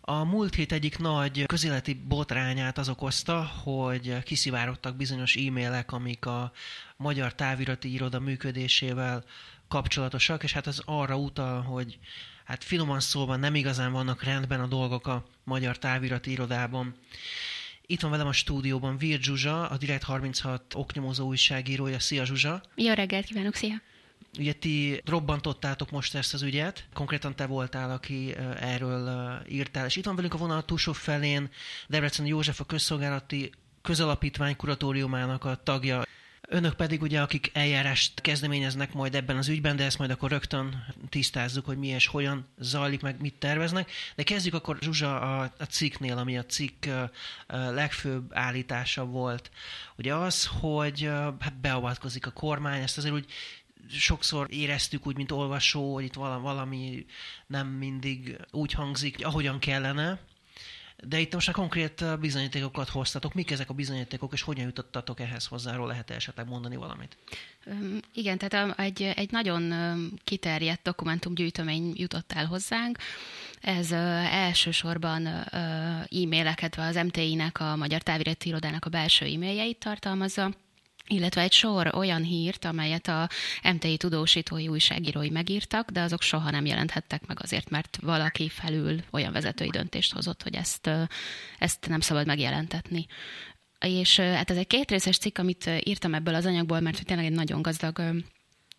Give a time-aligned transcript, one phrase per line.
[0.00, 6.52] A múlt hét egyik nagy közéleti botrányát az okozta, hogy kiszivárogtak bizonyos e-mailek, amik a
[6.96, 9.24] magyar távirati iroda működésével
[9.68, 11.98] kapcsolatosak, és hát ez arra utal, hogy
[12.44, 16.94] hát finoman szólva nem igazán vannak rendben a dolgok a magyar távirati irodában.
[17.86, 21.98] Itt van velem a stúdióban Vir Zsuzsa, a Direkt 36 oknyomozó újságírója.
[21.98, 22.62] Szia Zsuzsa!
[22.74, 23.80] Jó reggelt kívánok, szia!
[24.38, 30.04] Ugye ti robbantottátok most ezt az ügyet, konkrétan te voltál, aki erről írtál, és itt
[30.04, 31.50] van velünk a vonal túlsó felén
[31.88, 36.02] Debrecen József, a közszolgálati közalapítvány kuratóriumának a tagja.
[36.52, 40.84] Önök pedig ugye, akik eljárást kezdeményeznek majd ebben az ügyben, de ezt majd akkor rögtön
[41.08, 43.90] tisztázzuk, hogy mi és hogyan zajlik, meg mit terveznek.
[44.14, 46.86] De kezdjük akkor Zsuzsa a, a cikknél, ami a cikk
[47.48, 49.50] legfőbb állítása volt.
[49.96, 53.26] Ugye az, hogy hát beavatkozik a kormány, ezt azért úgy
[53.90, 57.06] sokszor éreztük úgy, mint olvasó, hogy itt valami
[57.46, 60.20] nem mindig úgy hangzik, ahogyan kellene,
[61.04, 63.34] de itt most a konkrét bizonyítékokat hoztatok.
[63.34, 65.72] Mik ezek a bizonyítékok, és hogyan jutottatok ehhez hozzá?
[65.72, 67.16] Arról lehet esetleg mondani valamit?
[68.14, 69.74] Igen, tehát egy, egy nagyon
[70.24, 72.98] kiterjedt dokumentumgyűjtömény jutott el hozzánk.
[73.60, 73.92] Ez
[74.32, 80.50] elsősorban e-maileket, az MTI-nek, a Magyar Távirati Irodának a belső e-mailjeit tartalmazza,
[81.10, 83.28] illetve egy sor olyan hírt, amelyet a
[83.62, 89.32] MTI tudósítói újságírói megírtak, de azok soha nem jelenthettek meg azért, mert valaki felül olyan
[89.32, 90.90] vezetői döntést hozott, hogy ezt,
[91.58, 93.06] ezt nem szabad megjelentetni.
[93.80, 97.62] És hát ez egy kétrészes cikk, amit írtam ebből az anyagból, mert tényleg egy nagyon
[97.62, 98.02] gazdag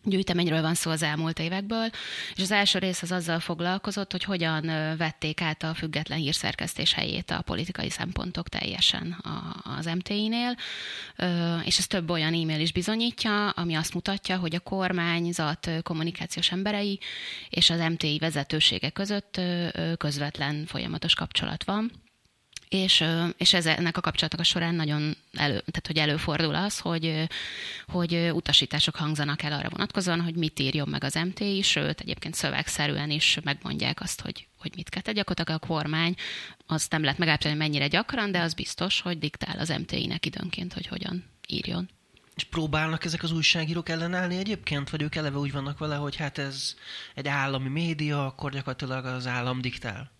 [0.04, 1.90] gyűjteményről van szó az elmúlt évekből,
[2.34, 7.30] és az első rész az azzal foglalkozott, hogy hogyan vették át a független hírszerkesztés helyét
[7.30, 9.16] a politikai szempontok teljesen
[9.78, 10.56] az MTI-nél,
[11.64, 17.00] és ez több olyan e-mail is bizonyítja, ami azt mutatja, hogy a kormányzat kommunikációs emberei
[17.50, 19.40] és az MTI vezetősége között
[19.96, 22.01] közvetlen folyamatos kapcsolat van
[22.72, 23.04] és,
[23.36, 27.28] és ez, ennek a kapcsolatnak a során nagyon elő, tehát hogy előfordul az, hogy,
[27.86, 33.10] hogy utasítások hangzanak el arra vonatkozóan, hogy mit írjon meg az MTI, sőt, egyébként szövegszerűen
[33.10, 36.14] is megmondják azt, hogy, hogy mit kell Gyakorlatilag a kormány,
[36.66, 40.86] azt nem lehet megállapítani, mennyire gyakran, de az biztos, hogy diktál az MTI-nek időnként, hogy
[40.86, 41.90] hogyan írjon.
[42.34, 46.38] És próbálnak ezek az újságírók ellenállni egyébként, vagy ők eleve úgy vannak vele, hogy hát
[46.38, 46.74] ez
[47.14, 50.10] egy állami média, akkor gyakorlatilag az állam diktál?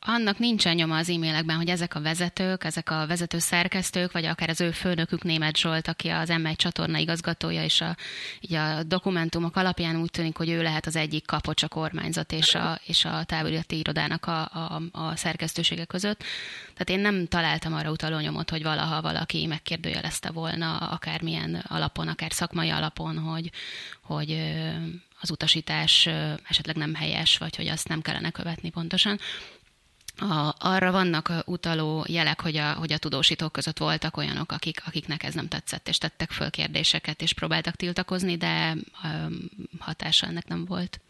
[0.00, 4.48] Annak nincsen nyoma az e-mailekben, hogy ezek a vezetők, ezek a vezető szerkesztők, vagy akár
[4.48, 7.96] az ő főnökük Német Zsolt, aki az M1 csatorna igazgatója, és a,
[8.40, 12.54] így a dokumentumok alapján úgy tűnik, hogy ő lehet az egyik kapocs a kormányzat és
[12.54, 16.22] a, és a távolati irodának a, a, a szerkesztősége között.
[16.72, 22.32] Tehát én nem találtam arra utaló nyomot, hogy valaha valaki megkérdőjelezte volna akármilyen alapon, akár
[22.32, 23.50] szakmai alapon, hogy,
[24.00, 24.42] hogy
[25.20, 26.08] az utasítás
[26.48, 29.18] esetleg nem helyes, vagy hogy azt nem kellene követni pontosan
[30.20, 35.22] a, arra vannak utaló jelek, hogy a, hogy a tudósítók között voltak olyanok, akik, akiknek
[35.22, 40.64] ez nem tetszett, és tettek föl kérdéseket, és próbáltak tiltakozni, de um, hatása ennek nem
[40.64, 41.00] volt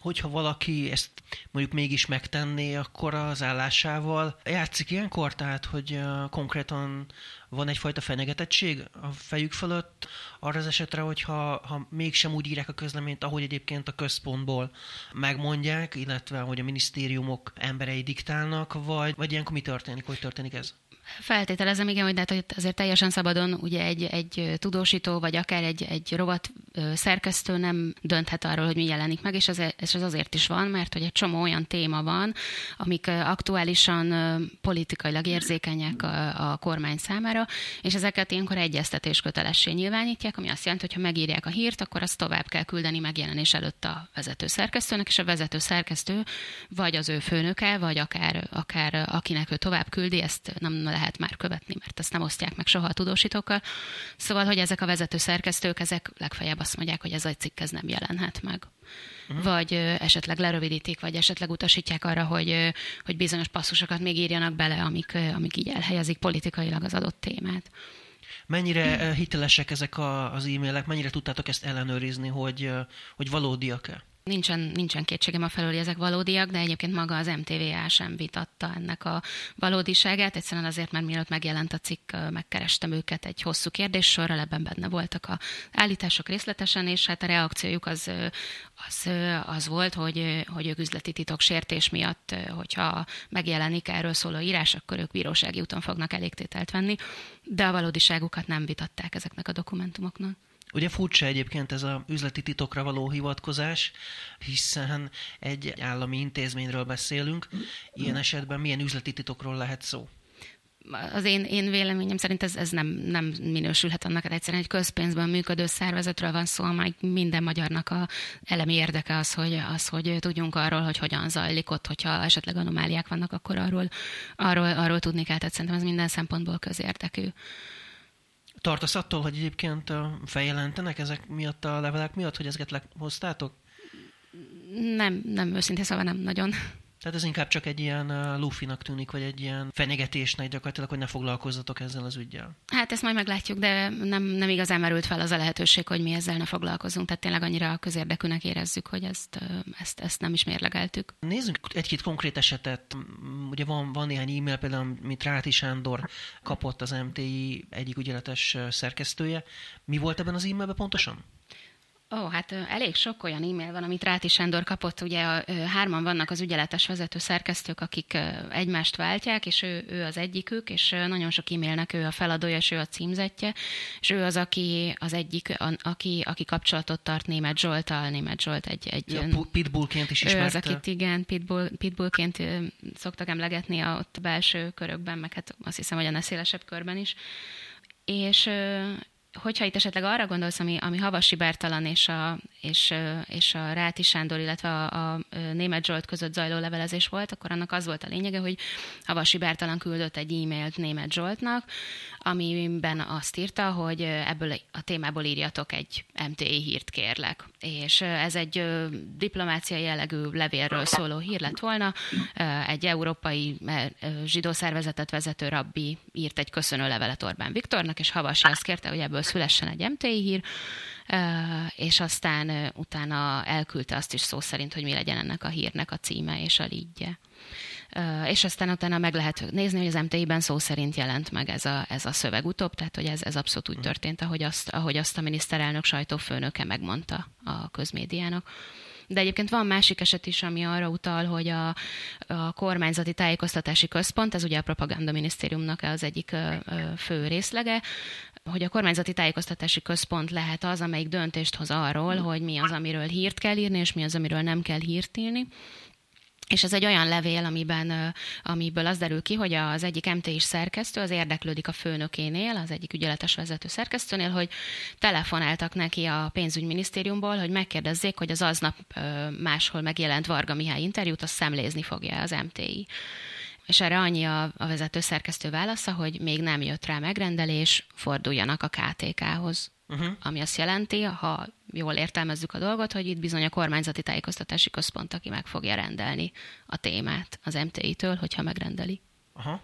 [0.00, 1.10] hogyha valaki ezt
[1.50, 6.00] mondjuk mégis megtenné, akkor az állásával játszik ilyenkor, tehát hogy
[6.30, 7.06] konkrétan
[7.48, 10.08] van egyfajta fenyegetettség a fejük fölött
[10.40, 14.70] arra az esetre, hogyha ha mégsem úgy írják a közleményt, ahogy egyébként a központból
[15.12, 20.74] megmondják, illetve hogy a minisztériumok emberei diktálnak, vagy, vagy ilyenkor mi történik, hogy történik ez?
[21.18, 25.82] Feltételezem, igen, hogy, hát, hogy azért teljesen szabadon ugye egy, egy tudósító, vagy akár egy,
[25.82, 26.50] egy rovat
[26.94, 30.92] szerkesztő nem dönthet arról, hogy mi jelenik meg, és ez, ez azért is van, mert
[30.92, 32.34] hogy egy csomó olyan téma van,
[32.76, 34.14] amik aktuálisan
[34.60, 37.46] politikailag érzékenyek a, a kormány számára,
[37.82, 42.02] és ezeket ilyenkor egyeztetés kötelessé nyilvánítják, ami azt jelenti, hogy ha megírják a hírt, akkor
[42.02, 46.24] azt tovább kell küldeni megjelenés előtt a vezető szerkesztőnek, és a vezető szerkesztő
[46.68, 51.18] vagy az ő főnöke, vagy akár, akár akinek ő tovább küldi, ezt nem lehet lehet
[51.18, 53.62] már követni, mert ezt nem osztják meg soha a tudósítókkal.
[54.16, 57.70] Szóval, hogy ezek a vezető szerkesztők, ezek legfeljebb azt mondják, hogy ez a cikk ez
[57.70, 58.66] nem jelenhet meg.
[59.28, 59.44] Uh-huh.
[59.44, 62.68] Vagy ö, esetleg lerövidítik, vagy esetleg utasítják arra, hogy, ö,
[63.04, 67.70] hogy bizonyos passzusokat még írjanak bele, amik, ö, amik így elhelyezik politikailag az adott témát.
[68.46, 72.70] Mennyire hitelesek ezek a, az e-mailek, mennyire tudtátok ezt ellenőrizni, hogy,
[73.16, 74.04] hogy valódiak-e?
[74.30, 78.72] Nincsen, nincsen kétségem a felől, hogy ezek valódiak, de egyébként maga az MTVA sem vitatta
[78.74, 79.22] ennek a
[79.56, 84.88] valódiságát, egyszerűen azért, mert mielőtt megjelent a cikk, megkerestem őket egy hosszú kérdéssorral, ebben benne
[84.88, 85.38] voltak a
[85.72, 88.10] állítások részletesen, és hát a reakciójuk az,
[88.86, 89.10] az,
[89.46, 94.98] az volt, hogy, hogy ők üzleti titok sértés miatt, hogyha megjelenik erről szóló írás, akkor
[94.98, 96.96] ők bírósági úton fognak elégtételt venni,
[97.42, 100.36] de a valódiságukat nem vitatták ezeknek a dokumentumoknak.
[100.72, 103.92] Ugye furcsa egyébként ez az üzleti titokra való hivatkozás,
[104.38, 107.48] hiszen egy állami intézményről beszélünk.
[107.92, 110.08] Ilyen esetben milyen üzleti titokról lehet szó?
[111.12, 115.28] az én, én véleményem szerint ez, ez nem, nem minősülhet annak, hogy egyszerűen egy közpénzben
[115.28, 118.08] működő szervezetről van szó, amely minden magyarnak a
[118.44, 123.08] elemi érdeke az, hogy, az, hogy tudjunk arról, hogy hogyan zajlik ott, hogyha esetleg anomáliák
[123.08, 123.88] vannak, akkor arról,
[124.36, 127.26] arról, arról tudni kell, tehát szerintem ez minden szempontból közérdekű.
[128.60, 129.92] Tartasz attól, hogy egyébként
[130.24, 133.52] feljelentenek ezek miatt a levelek miatt, hogy ezeket lehoztátok?
[134.96, 136.52] Nem, nem, őszintén szóval nem nagyon.
[137.00, 141.06] Tehát ez inkább csak egy ilyen lufinak tűnik, vagy egy ilyen fenyegetésnek gyakorlatilag, hogy ne
[141.06, 142.56] foglalkozzatok ezzel az ügyel.
[142.66, 146.12] Hát ezt majd meglátjuk, de nem, nem igazán merült fel az a lehetőség, hogy mi
[146.12, 147.06] ezzel ne foglalkozunk.
[147.06, 149.38] Tehát tényleg annyira közérdekűnek érezzük, hogy ezt,
[149.78, 151.14] ezt, ezt nem is mérlegeltük.
[151.20, 152.96] Nézzünk egy-két konkrét esetet.
[153.50, 156.08] Ugye van, van néhány e-mail például, amit Ráti Sándor
[156.42, 159.44] kapott az MTI egyik ügyeletes szerkesztője.
[159.84, 161.24] Mi volt ebben az e-mailben pontosan?
[162.16, 165.00] Ó, hát elég sok olyan e-mail van, amit Ráti Sándor kapott.
[165.00, 168.18] Ugye a, hárman vannak az ügyeletes vezető szerkesztők, akik
[168.50, 172.70] egymást váltják, és ő, ő az egyikük, és nagyon sok e-mailnek ő a feladója, és
[172.70, 173.54] ő a címzetje,
[174.00, 178.66] és ő az, aki az egyik, a, aki, aki kapcsolatot tart német Zsoltal, német Zsolt
[178.66, 178.88] egy...
[178.88, 180.42] egy ja, pitbullként is ismert.
[180.42, 182.42] Ő az, akit igen, pitbull, pitbullként
[182.94, 187.14] szoktak emlegetni a ott belső körökben, meg hát azt hiszem, hogy a szélesebb körben is.
[188.04, 188.50] És,
[189.32, 192.94] hogyha itt esetleg arra gondolsz, ami, ami Havasi Bertalan és a, és,
[193.26, 195.20] és a Ráti Sándor, illetve a, a
[195.52, 198.58] német Zsolt között zajló levelezés volt, akkor annak az volt a lényege, hogy
[199.04, 201.64] Havasi Bertalan küldött egy e-mailt német Zsoltnak,
[202.18, 207.44] amiben azt írta, hogy ebből a témából írjatok egy MTI hírt kérlek.
[207.60, 208.64] És ez egy
[209.16, 211.94] diplomáciai jellegű levélről szóló hír lett volna.
[212.66, 213.58] Egy európai
[214.24, 218.98] zsidó szervezetet vezető rabbi írt egy köszönő levelet Orbán Viktornak, és Havasi azt kérte, hogy
[218.98, 220.42] ebből szülessen egy MTI hír,
[221.76, 225.96] és aztán utána elküldte azt is szó szerint, hogy mi legyen ennek a hírnek a
[225.96, 227.18] címe és a lídje
[228.26, 231.84] és aztán utána meg lehet nézni, hogy az MTI-ben szó szerint jelent meg ez a,
[231.88, 235.18] ez a szöveg utóbb, tehát hogy ez, ez abszolút úgy történt, ahogy azt, ahogy azt
[235.18, 238.50] a miniszterelnök sajtófőnöke megmondta a közmédiának.
[239.12, 241.74] De egyébként van másik eset is, ami arra utal, hogy a,
[242.26, 246.36] a kormányzati tájékoztatási központ, ez ugye a propaganda minisztériumnak az egyik
[246.96, 247.82] fő részlege,
[248.44, 253.06] hogy a kormányzati tájékoztatási központ lehet az, amelyik döntést hoz arról, hogy mi az, amiről
[253.06, 255.46] hírt kell írni, és mi az, amiről nem kell hírt írni.
[256.50, 260.42] És ez egy olyan levél, amiben, amiből az derül ki, hogy az egyik mt is
[260.42, 264.48] szerkesztő az érdeklődik a főnökénél, az egyik ügyeletes vezető szerkesztőnél, hogy
[264.98, 268.74] telefonáltak neki a pénzügyminisztériumból, hogy megkérdezzék, hogy az aznap
[269.38, 272.86] máshol megjelent Varga Mihály interjút, azt szemlézni fogja az MTI.
[273.66, 278.62] És erre annyi a, a vezető szerkesztő válasza, hogy még nem jött rá megrendelés, forduljanak
[278.62, 279.70] a KTK-hoz.
[279.88, 280.08] Uh-huh.
[280.22, 285.14] Ami azt jelenti, ha jól értelmezzük a dolgot, hogy itt bizony a kormányzati tájékoztatási központ,
[285.14, 286.32] aki meg fogja rendelni
[286.66, 289.00] a témát az MTI-től, hogyha megrendeli.
[289.32, 289.60] Aha.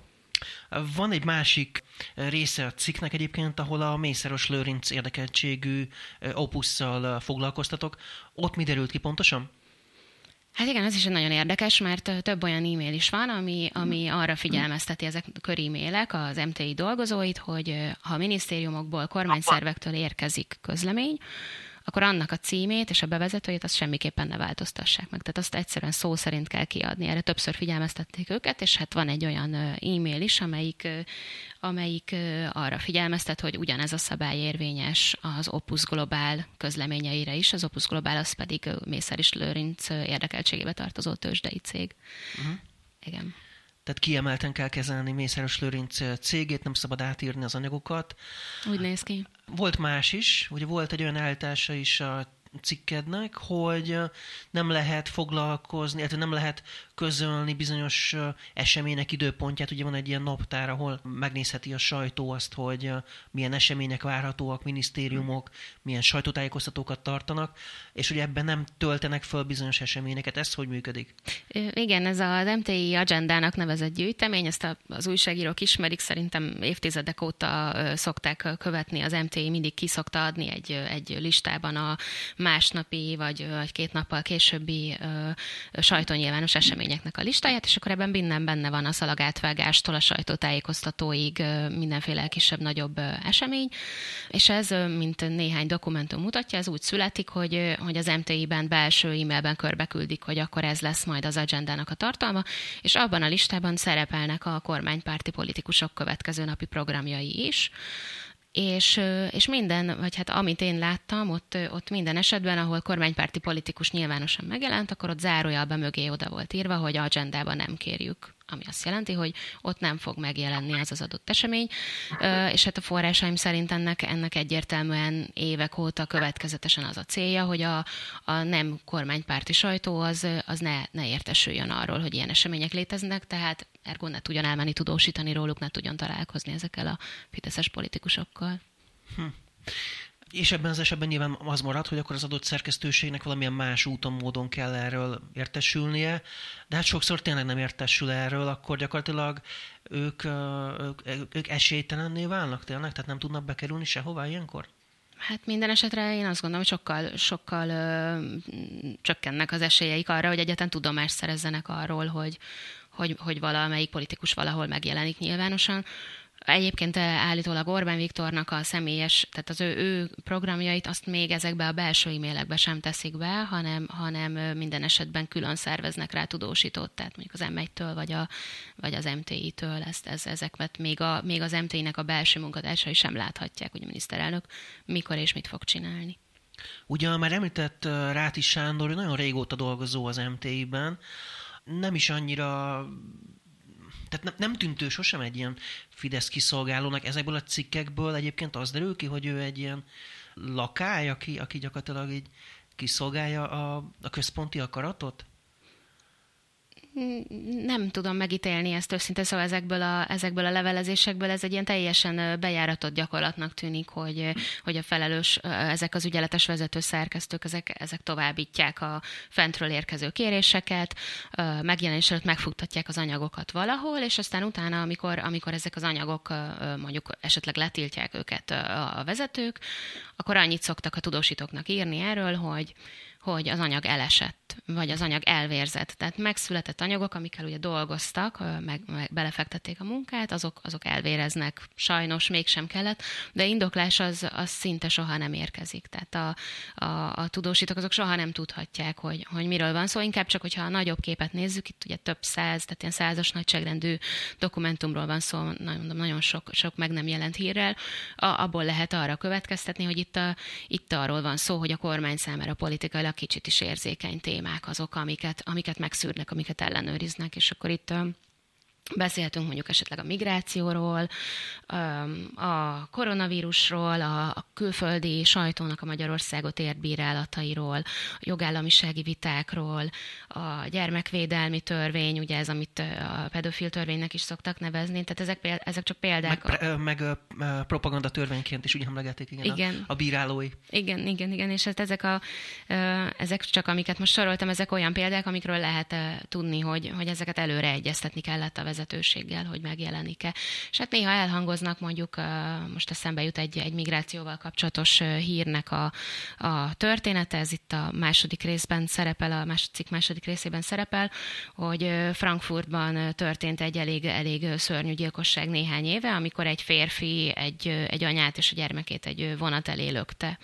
[0.97, 1.83] Van egy másik
[2.15, 5.89] része a cikknek egyébként, ahol a Mészáros Lőrinc érdekeltségű
[6.35, 7.97] opusszal foglalkoztatok.
[8.35, 9.51] Ott mi derült ki pontosan?
[10.53, 14.37] Hát igen, ez is nagyon érdekes, mert több olyan e-mail is van, ami, ami arra
[14.37, 21.19] figyelmezteti ezek a körímélek az MTI dolgozóit, hogy ha minisztériumokból, kormányszervektől érkezik közlemény,
[21.89, 25.21] akkor annak a címét és a bevezetőjét azt semmiképpen ne változtassák meg.
[25.21, 27.07] Tehát azt egyszerűen szó szerint kell kiadni.
[27.07, 30.89] Erre többször figyelmeztették őket, és hát van egy olyan e-mail is, amelyik,
[31.61, 32.15] amelyik
[32.53, 37.53] arra figyelmeztet, hogy ugyanez a szabály érvényes az Opus Global közleményeire is.
[37.53, 41.95] Az Opus Global az pedig Mészáris Lőrinc érdekeltségébe tartozó tőzsdei cég.
[42.39, 42.55] Uh-huh.
[43.05, 43.35] Igen
[43.87, 48.15] tehát kiemelten kell kezelni Mészáros Lőrinc cégét, nem szabad átírni az anyagokat.
[48.71, 49.27] Úgy néz ki.
[49.47, 53.99] Volt más is, ugye volt egy olyan állítása is a cikkednek, hogy
[54.51, 56.63] nem lehet foglalkozni, illetve nem lehet
[56.97, 58.17] közölni bizonyos
[58.55, 59.71] események időpontját.
[59.71, 62.91] Ugye van egy ilyen naptár, ahol megnézheti a sajtó azt, hogy
[63.31, 65.51] milyen események várhatóak, minisztériumok,
[65.83, 67.59] milyen sajtótájékoztatókat tartanak,
[67.93, 70.37] és ugye ebben nem töltenek föl bizonyos eseményeket.
[70.37, 71.15] Ez hogy működik?
[71.73, 78.49] Igen, ez az MTI agendának nevezett gyűjtemény, ezt az újságírók ismerik, szerintem évtizedek óta szokták
[78.59, 81.97] követni, az MTI mindig ki szokta adni egy, egy listában a
[82.37, 84.97] másnapi vagy, vagy két nappal későbbi
[85.73, 86.55] sajtónyilvános
[86.87, 91.43] eseményeknek a listáját, és akkor ebben minden benne van a szalagátvágástól a sajtótájékoztatóig
[91.77, 93.69] mindenféle kisebb-nagyobb esemény,
[94.29, 99.57] és ez, mint néhány dokumentum mutatja, ez úgy születik, hogy, hogy az MTI-ben belső e-mailben
[99.57, 102.43] körbeküldik, hogy akkor ez lesz majd az agendának a tartalma,
[102.83, 107.71] és abban a listában szerepelnek a kormánypárti politikusok következő napi programjai is,
[108.57, 113.91] és, és minden, vagy hát amit én láttam, ott, ott minden esetben, ahol kormánypárti politikus
[113.91, 118.85] nyilvánosan megjelent, akkor ott zárójelben mögé oda volt írva, hogy agendában nem kérjük ami azt
[118.85, 121.69] jelenti, hogy ott nem fog megjelenni az az adott esemény,
[122.53, 127.63] és hát a forrásaim szerint ennek, ennek egyértelműen évek óta következetesen az a célja, hogy
[127.63, 127.85] a,
[128.25, 133.67] a nem kormánypárti sajtó az, az ne, ne értesüljön arról, hogy ilyen események léteznek, tehát
[133.83, 136.99] ergo ne tudjon elmenni tudósítani róluk, ne tudjon találkozni ezekkel a
[137.31, 138.61] fideszes politikusokkal.
[139.17, 139.25] Hm.
[140.31, 144.13] És ebben az esetben nyilván az marad, hogy akkor az adott szerkesztőségnek valamilyen más úton,
[144.13, 146.23] módon kell erről értesülnie,
[146.69, 149.41] de hát sokszor tényleg nem értesül erről, akkor gyakorlatilag
[149.83, 150.25] ők,
[150.79, 151.01] ők,
[151.33, 154.69] ők esélytelenné válnak tényleg, tehát nem tudnak bekerülni sehová ilyenkor?
[155.17, 158.27] Hát minden esetre én azt gondolom, hogy sokkal, sokkal ö,
[159.03, 162.39] csökkennek az esélyeik arra, hogy egyetlen tudomást szerezzenek arról, hogy,
[162.91, 165.85] hogy, hogy valamelyik politikus valahol megjelenik nyilvánosan.
[166.47, 171.67] Egyébként eh, állítólag Orbán Viktornak a személyes, tehát az ő, ő programjait azt még ezekbe
[171.67, 177.17] a belső e-mailekbe sem teszik be, hanem, hanem minden esetben külön szerveznek rá tudósítót, tehát
[177.17, 178.29] mondjuk az M1-től vagy, a,
[178.77, 183.17] vagy az MTI-től ezt, ez, ezeket még, a, még az MTI-nek a belső munkatársai sem
[183.17, 184.45] láthatják, hogy a miniszterelnök
[184.85, 186.19] mikor és mit fog csinálni.
[186.87, 190.99] Ugye már említett Ráti Sándor, nagyon régóta dolgozó az MTI-ben,
[191.65, 192.85] nem is annyira
[194.09, 195.57] tehát nem, nem tűnt ő sosem egy ilyen
[195.89, 197.05] Fidesz kiszolgálónak.
[197.05, 199.85] Ezekből a cikkekből egyébként az derül ki, hogy ő egy ilyen
[200.35, 202.27] lakály, aki, aki gyakorlatilag így
[202.77, 205.25] kiszolgálja a, a központi akaratot?
[207.67, 212.41] Nem tudom megítélni ezt őszintén, szóval ezekből a, ezekből a levelezésekből ez egy ilyen teljesen
[212.41, 214.33] bejáratott gyakorlatnak tűnik, hogy,
[214.65, 220.97] hogy a felelős, ezek az ügyeletes vezető szerkesztők, ezek, ezek továbbítják a fentről érkező kéréseket,
[221.63, 226.29] megjelenés előtt megfuttatják az anyagokat valahol, és aztán utána, amikor, amikor ezek az anyagok
[226.77, 229.61] mondjuk esetleg letiltják őket a vezetők,
[230.17, 232.75] akkor annyit szoktak a tudósítóknak írni erről, hogy
[233.33, 235.89] hogy az anyag elesett, vagy az anyag elvérzett.
[235.89, 241.61] Tehát megszületett anyagok, amikkel ugye dolgoztak, meg, meg belefektették a munkát, azok, azok elvéreznek.
[241.75, 243.03] Sajnos mégsem kellett,
[243.33, 245.87] de indoklás az, az szinte soha nem érkezik.
[245.87, 246.37] Tehát a,
[246.85, 249.95] a, a tudósítók azok soha nem tudhatják, hogy, hogy miről van szó.
[249.97, 253.31] Szóval inkább csak, hogyha a nagyobb képet nézzük, itt ugye több száz, tehát ilyen százas
[253.31, 253.97] nagyságrendű
[254.39, 257.77] dokumentumról van szó, nagyon, nagyon sok, sok meg nem jelent hírrel,
[258.17, 262.17] a, abból lehet arra következtetni, hogy itt, a, itt arról van szó, hogy a kormány
[262.17, 267.95] számára politikailag kicsit is érzékeny témák azok, amiket, amiket megszűrnek, amiket ellenőriznek, és akkor itt
[268.95, 271.09] Beszéltünk mondjuk esetleg a migrációról,
[272.35, 277.77] a koronavírusról, a külföldi sajtónak a Magyarországot ért bírálatairól,
[278.13, 279.91] a jogállamisági vitákról,
[280.29, 285.83] a gyermekvédelmi törvény, ugye ez, amit a pedofil törvénynek is szoktak nevezni, tehát ezek, ezek
[285.83, 286.61] csak példák.
[286.61, 287.03] Meg, meg
[287.67, 289.85] propaganda törvényként is úgy emlegetik, igen, igen.
[289.87, 290.49] A, a bírálói.
[290.71, 292.21] Igen, igen, igen, és hát ezek, a,
[293.17, 295.95] ezek csak, amiket most soroltam, ezek olyan példák, amikről lehet
[296.29, 300.35] tudni, hogy, hogy ezeket előre egyeztetni kellett a vezetőséggel, hogy megjelenik-e.
[300.71, 302.17] És hát néha elhangoznak mondjuk,
[302.73, 305.93] most eszembe jut egy, egy migrációval kapcsolatos hírnek a,
[306.39, 311.11] a története, ez itt a második részben szerepel, a második második részében szerepel,
[311.55, 318.05] hogy Frankfurtban történt egy elég, elég szörnyű gyilkosság néhány éve, amikor egy férfi egy, egy
[318.05, 320.39] anyát és a gyermekét egy vonat elé lökte.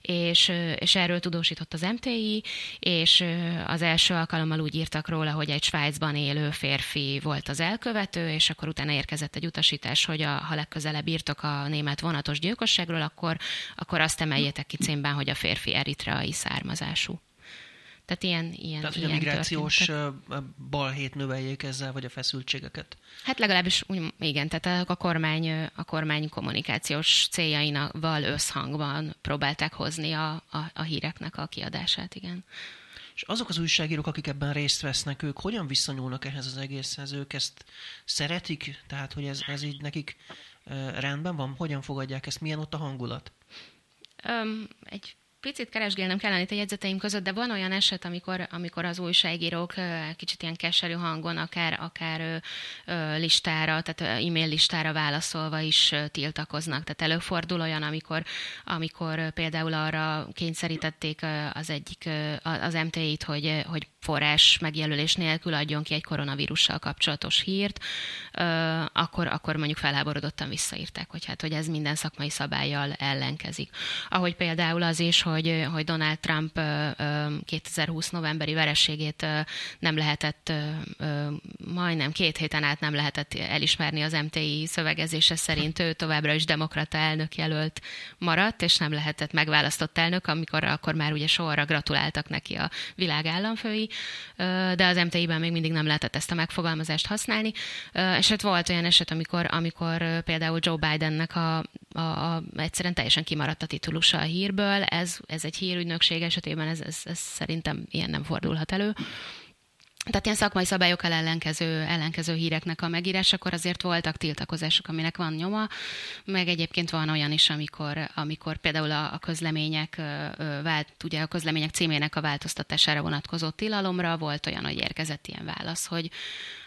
[0.00, 2.42] És, és erről tudósított az MTI,
[2.78, 3.24] és
[3.66, 8.50] az első alkalommal úgy írtak róla, hogy egy Svájcban élő férfi volt az elkövető, és
[8.50, 13.36] akkor utána érkezett egy utasítás, hogy a, ha legközelebb írtok a német vonatos gyilkosságról, akkor,
[13.76, 17.20] akkor azt emeljétek ki címben, hogy a férfi eritreai származású.
[18.08, 20.42] Tehát ilyen, ilyen Tehát, hogy ilyen a migrációs történtek.
[20.70, 22.96] balhét növeljék ezzel, vagy a feszültségeket?
[23.24, 30.30] Hát legalábbis úgy, igen, tehát a kormány, a kormány kommunikációs céljaival összhangban próbálták hozni a,
[30.30, 32.44] a, a híreknek a kiadását, igen.
[33.18, 37.12] És azok az újságírók, akik ebben részt vesznek, ők hogyan viszonyulnak ehhez az egészhez?
[37.12, 37.64] Ők ezt
[38.04, 38.84] szeretik?
[38.86, 40.16] Tehát, hogy ez, ez így nekik
[40.98, 41.54] rendben van?
[41.56, 42.40] Hogyan fogadják ezt?
[42.40, 43.32] Milyen ott a hangulat?
[44.28, 48.84] Um, egy picit keresgélnem kellene itt a jegyzeteim között, de van olyan eset, amikor, amikor
[48.84, 49.74] az újságírók
[50.16, 52.42] kicsit ilyen keserű hangon, akár, akár
[53.18, 56.84] listára, tehát e-mail listára válaszolva is tiltakoznak.
[56.84, 58.24] Tehát előfordul olyan, amikor,
[58.64, 61.20] amikor például arra kényszerítették
[61.52, 62.08] az egyik,
[62.42, 67.84] az MTI-t, hogy, hogy forrás megjelölés nélkül adjon ki egy koronavírussal kapcsolatos hírt,
[68.92, 73.70] akkor, akkor mondjuk felháborodottan visszaírták, hogy hát, hogy ez minden szakmai szabályjal ellenkezik.
[74.08, 76.60] Ahogy például az is, hogy, hogy Donald Trump
[77.44, 79.26] 2020 novemberi verességét
[79.78, 80.52] nem lehetett,
[81.74, 86.98] majdnem két héten át nem lehetett elismerni az MTI szövegezése szerint, ő továbbra is demokrata
[86.98, 87.80] elnök jelölt
[88.18, 93.26] maradt, és nem lehetett megválasztott elnök, amikor akkor már ugye sorra gratuláltak neki a világ
[93.26, 93.87] államfői,
[94.74, 97.52] de az MTI-ben még mindig nem lehetett ezt a megfogalmazást használni,
[98.18, 101.56] és hát volt olyan eset, amikor, amikor például Joe Bidennek a,
[101.92, 106.80] a, a, egyszerűen teljesen kimaradt a titulusa a hírből, ez, ez egy hírügynökség esetében, ez,
[106.80, 108.94] ez, ez szerintem ilyen nem fordulhat elő.
[110.10, 115.68] Tehát ilyen szakmai szabályokkal ellenkező, ellenkező híreknek a megírásakor azért voltak tiltakozások, aminek van nyoma,
[116.24, 119.96] meg egyébként van olyan is, amikor, amikor például a, a közlemények,
[120.62, 125.86] vált, ugye a közlemények címének a változtatására vonatkozó tilalomra volt olyan, hogy érkezett ilyen válasz,
[125.86, 126.10] hogy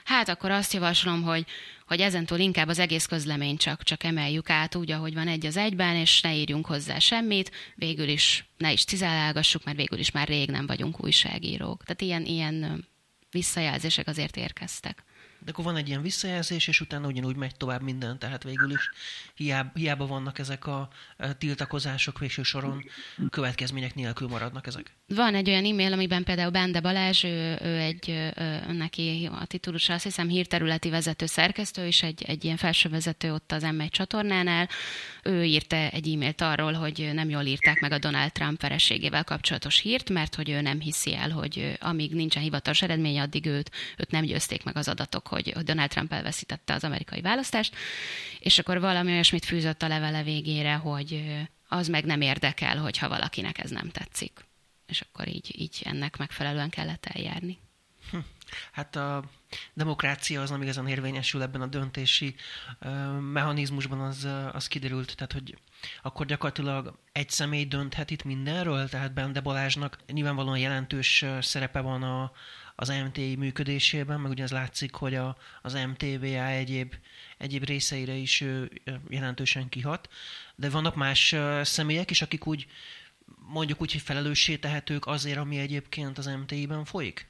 [0.04, 1.46] hát akkor azt javaslom, hogy,
[1.88, 5.58] hogy ezentúl inkább az egész közlemény csak, csak emeljük át úgy, ahogy van egy az
[5.58, 10.28] egyben, és ne írjunk hozzá semmit, végül is ne is cizálálgassuk, mert végül is már
[10.28, 11.84] rég nem vagyunk újságírók.
[11.84, 12.90] Tehát ilyen, ilyen
[13.32, 15.04] visszajelzések azért érkeztek.
[15.46, 18.90] De akkor van egy ilyen visszajelzés, és utána ugyanúgy megy tovább minden, tehát végül is
[19.36, 20.90] hiába, hiába vannak ezek a
[21.38, 22.84] tiltakozások végső soron,
[23.30, 24.96] következmények nélkül maradnak ezek.
[25.08, 28.34] Van egy olyan e-mail, amiben például Bende Balázs, ő, ő egy, ő,
[28.72, 33.64] neki a titulusa, azt hiszem hírterületi vezető szerkesztő, és egy, egy ilyen felsővezető ott az
[33.66, 34.70] M1 csatornánál.
[35.24, 39.80] Ő írta egy e-mailt arról, hogy nem jól írták meg a Donald Trump vereségével kapcsolatos
[39.80, 44.12] hírt, mert hogy ő nem hiszi el, hogy amíg nincsen hivatalos eredmény, addig őt, őt
[44.12, 47.76] nem győzték meg az adatok, hogy Donald Trump elveszítette az amerikai választást.
[48.40, 51.24] És akkor valami olyasmit fűzött a levele végére, hogy
[51.68, 54.50] az meg nem érdekel, hogyha valakinek ez nem tetszik
[54.92, 57.60] és akkor így, így ennek megfelelően kellett eljárni.
[58.72, 59.24] Hát a
[59.74, 62.36] demokrácia az nem igazán érvényesül ebben a döntési
[63.20, 65.58] mechanizmusban, az, az kiderült, tehát hogy
[66.02, 72.32] akkor gyakorlatilag egy személy dönthet itt mindenről, tehát Bende Balázsnak nyilvánvalóan jelentős szerepe van a,
[72.76, 76.96] az MTI működésében, meg ugye az látszik, hogy a, az MTVA egyéb,
[77.38, 78.44] egyéb részeire is
[79.10, 80.10] jelentősen kihat,
[80.56, 82.68] de vannak más személyek is, akik úgy
[83.48, 87.28] mondjuk úgy, hogy felelőssé tehetők azért, ami egyébként az MTI-ben folyik?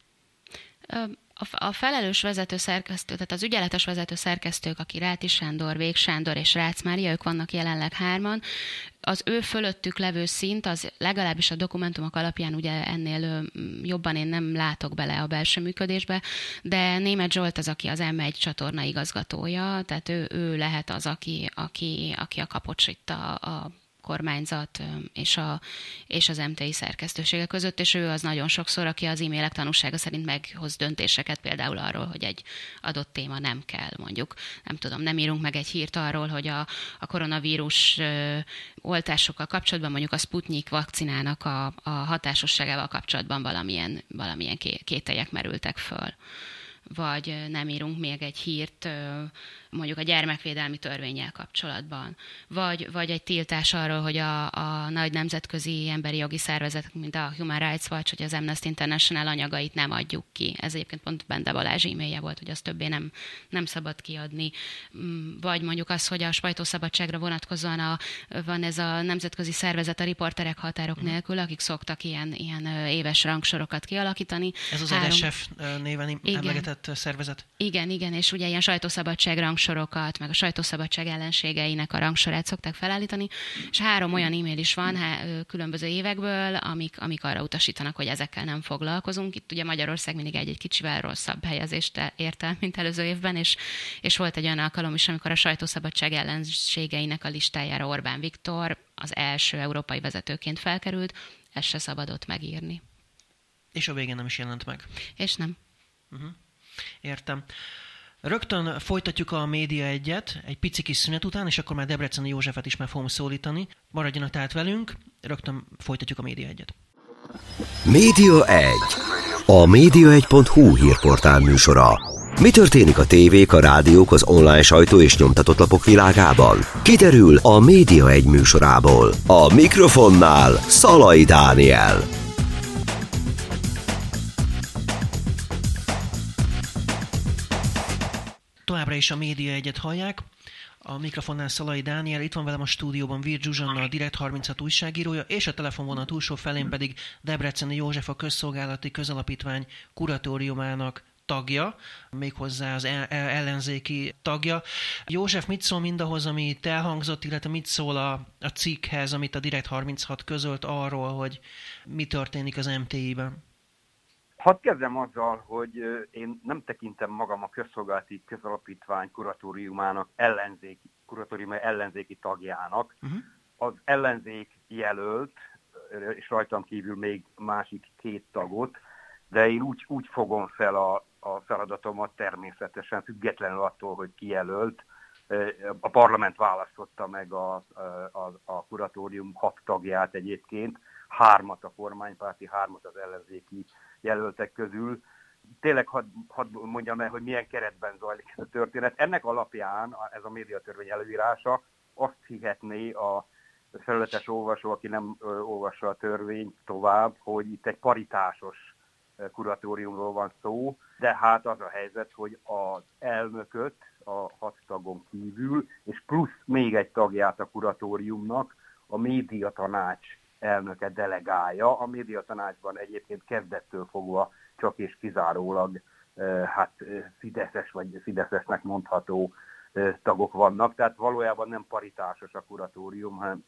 [1.49, 6.54] A felelős vezető szerkesztő, tehát az ügyeletes vezető szerkesztők, aki Ráti Sándor, Vég Sándor és
[6.54, 8.41] Rácz Mária, ők vannak jelenleg hárman,
[9.01, 13.43] az ő fölöttük levő szint, az legalábbis a dokumentumok alapján ugye ennél
[13.84, 16.21] jobban én nem látok bele a belső működésbe,
[16.62, 21.49] de Német Zsolt az, aki az M1 csatorna igazgatója, tehát ő, ő lehet az, aki,
[21.54, 23.71] aki, aki a kapocs a, a
[24.12, 24.82] kormányzat
[25.13, 25.62] és, a,
[26.08, 30.26] és az MTI szerkesztősége között, és ő az nagyon sokszor, aki az e-mailek tanúsága szerint
[30.26, 32.43] meghoz döntéseket például arról, hogy egy
[32.82, 34.34] adott téma nem kell, mondjuk.
[34.63, 36.67] Nem tudom, nem írunk meg egy hírt arról, hogy a,
[37.00, 38.00] a koronavírus
[38.82, 46.13] oltásokkal kapcsolatban, mondjuk a Sputnik vakcinának a, a hatásosságával kapcsolatban valamilyen, valamilyen kételyek merültek föl
[46.88, 48.89] vagy nem írunk még egy hírt
[49.72, 52.15] mondjuk a gyermekvédelmi törvényel kapcsolatban,
[52.48, 57.34] vagy, vagy egy tiltás arról, hogy a, a nagy nemzetközi emberi jogi szervezetek, mint a
[57.38, 60.56] Human Rights Watch, vagy az Amnesty International anyagait nem adjuk ki.
[60.60, 63.12] Ez egyébként pont Bende Balázs e volt, hogy azt többé nem,
[63.50, 64.52] nem szabad kiadni.
[64.98, 68.00] Mm, vagy mondjuk az, hogy a sajtószabadságra vonatkozóan a,
[68.46, 71.06] van ez a nemzetközi szervezet a riporterek határok mm.
[71.06, 74.52] nélkül, akik szoktak ilyen, ilyen éves rangsorokat kialakítani.
[74.72, 75.10] Ez az Három...
[75.10, 75.48] RSF
[75.82, 76.71] néven igen.
[76.72, 77.46] Emlegetett szervezet?
[77.58, 83.28] Igen, igen, és ugye ilyen sajtószabadság rangsorokat, meg a sajtószabadság ellenségeinek a rangsorát szokták felállítani,
[83.72, 88.44] és három olyan e-mail is van há, különböző évekből, amik, amik arra utasítanak, hogy ezekkel
[88.44, 89.36] nem foglalkozunk.
[89.36, 93.56] Itt ugye Magyarország mindig egy-egy kicsivel rosszabb helyezést ért el, mint előző évben, és,
[94.02, 99.16] és volt egy olyan alkalom is, amikor a sajtószabadság ellenségeinek a listájára Orbán Viktor az
[99.16, 101.14] első európai vezetőként felkerült,
[101.54, 102.82] ezt se szabadott megírni.
[103.72, 104.84] És a végén nem is jelent meg.
[105.16, 105.58] És nem.
[106.12, 106.30] Uh-huh.
[107.02, 107.44] Értem.
[108.22, 112.66] Rögtön folytatjuk a média egyet, egy pici kis szünet után, és akkor már Debreceni Józsefet
[112.66, 113.68] is meg fogom szólítani.
[113.92, 116.74] Maradjanak tehát velünk, rögtön folytatjuk a média egyet.
[117.84, 118.68] Média 1.
[119.46, 122.00] A média1.hu hírportál műsora.
[122.42, 126.58] Mi történik a tévék, a rádiók, az online sajtó és nyomtatott lapok világában?
[126.82, 129.14] Kiderül a Média egy műsorából.
[129.28, 132.21] A mikrofonnál Szalai Dániel.
[139.02, 140.24] Is a Média egyet hallják.
[140.80, 145.22] A mikrofonnál Szalai Dániel, itt van velem a stúdióban Vir Zsuzsanna, a Direkt 36 újságírója,
[145.22, 151.76] és a telefonvonal túlsó felén pedig Debreceni József, a Közszolgálati Közalapítvány kuratóriumának tagja,
[152.12, 154.64] méghozzá az ellenzéki tagja.
[155.08, 159.40] József, mit szól mindahhoz, ami itt elhangzott, illetve mit szól a, a cikkhez, amit a
[159.40, 161.40] Direkt 36 közölt arról, hogy
[161.86, 163.44] mi történik az MTI-ben?
[164.41, 165.75] Hadd kezdem azzal, hogy
[166.12, 172.95] én nem tekintem magam a közszolgálati közalapítvány kuratóriumának ellenzéki, kuratórium ellenzéki tagjának.
[173.01, 173.19] Uh-huh.
[173.58, 175.34] Az ellenzék jelölt,
[176.15, 178.77] és rajtam kívül még másik két tagot,
[179.27, 184.86] de én úgy, úgy fogom fel a, a feladatomat természetesen, függetlenül attól, hogy kijelölt.
[185.80, 187.56] A parlament választotta meg a,
[188.12, 193.65] a, a kuratórium hat tagját egyébként, hármat a kormánypárti, hármat az ellenzéki
[194.02, 195.02] jelöltek közül.
[195.60, 198.94] Tényleg hadd had mondjam el, hogy milyen keretben zajlik ez a történet.
[198.96, 201.62] Ennek alapján ez a médiatörvény előírása
[201.94, 203.28] azt hihetné a
[203.80, 208.76] felületes olvasó, aki nem olvassa a törvényt tovább, hogy itt egy paritásos
[209.32, 215.68] kuratóriumról van szó, de hát az a helyzet, hogy az elnököt a hat tagon kívül,
[215.84, 218.56] és plusz még egy tagját a kuratóriumnak
[218.88, 220.08] a médiatanács
[220.41, 221.80] elnöke delegálja.
[221.80, 225.82] A médiatanácsban egyébként kezdettől fogva csak és kizárólag
[226.45, 226.71] hát
[227.17, 229.34] Fideszes vagy Fideszesnek mondható
[230.04, 233.45] tagok vannak, tehát valójában nem paritásos a kuratórium, hanem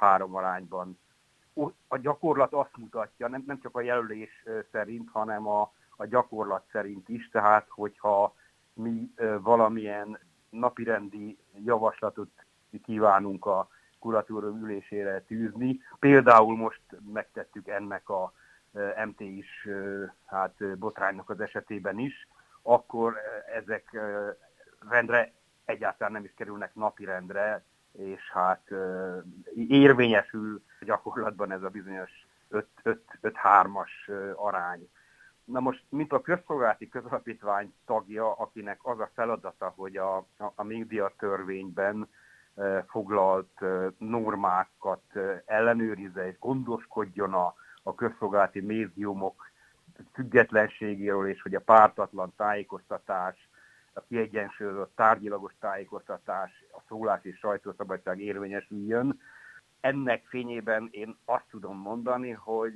[0.00, 0.98] 5-3 arányban.
[1.88, 7.28] A gyakorlat azt mutatja, nem, csak a jelölés szerint, hanem a, a gyakorlat szerint is,
[7.28, 8.34] tehát hogyha
[8.72, 12.30] mi valamilyen napirendi javaslatot
[12.84, 13.68] kívánunk a
[14.06, 15.80] kuratórium ülésére tűzni.
[15.98, 16.80] Például most
[17.12, 18.32] megtettük ennek a
[19.06, 19.68] MT is
[20.24, 22.28] hát botránynak az esetében is,
[22.62, 23.16] akkor
[23.54, 24.00] ezek
[24.88, 25.32] rendre
[25.64, 28.70] egyáltalán nem is kerülnek napirendre, és hát
[29.54, 32.26] érvényesül gyakorlatban ez a bizonyos
[33.22, 33.90] 5-3-as
[34.34, 34.88] arány.
[35.44, 40.62] Na most, mint a közszolgálati közalapítvány tagja, akinek az a feladata, hogy a, a, a
[40.62, 42.08] médiatörvényben
[42.86, 43.60] foglalt
[43.98, 45.02] normákat
[45.44, 49.50] ellenőrizze és gondoskodjon a, a közszolgálati médiumok
[50.12, 53.48] függetlenségéről, és hogy a pártatlan tájékoztatás,
[53.92, 59.20] a kiegyensúlyozott tárgyilagos tájékoztatás, a szólás és sajtószabadság érvényesüljön.
[59.80, 62.74] Ennek fényében én azt tudom mondani, hogy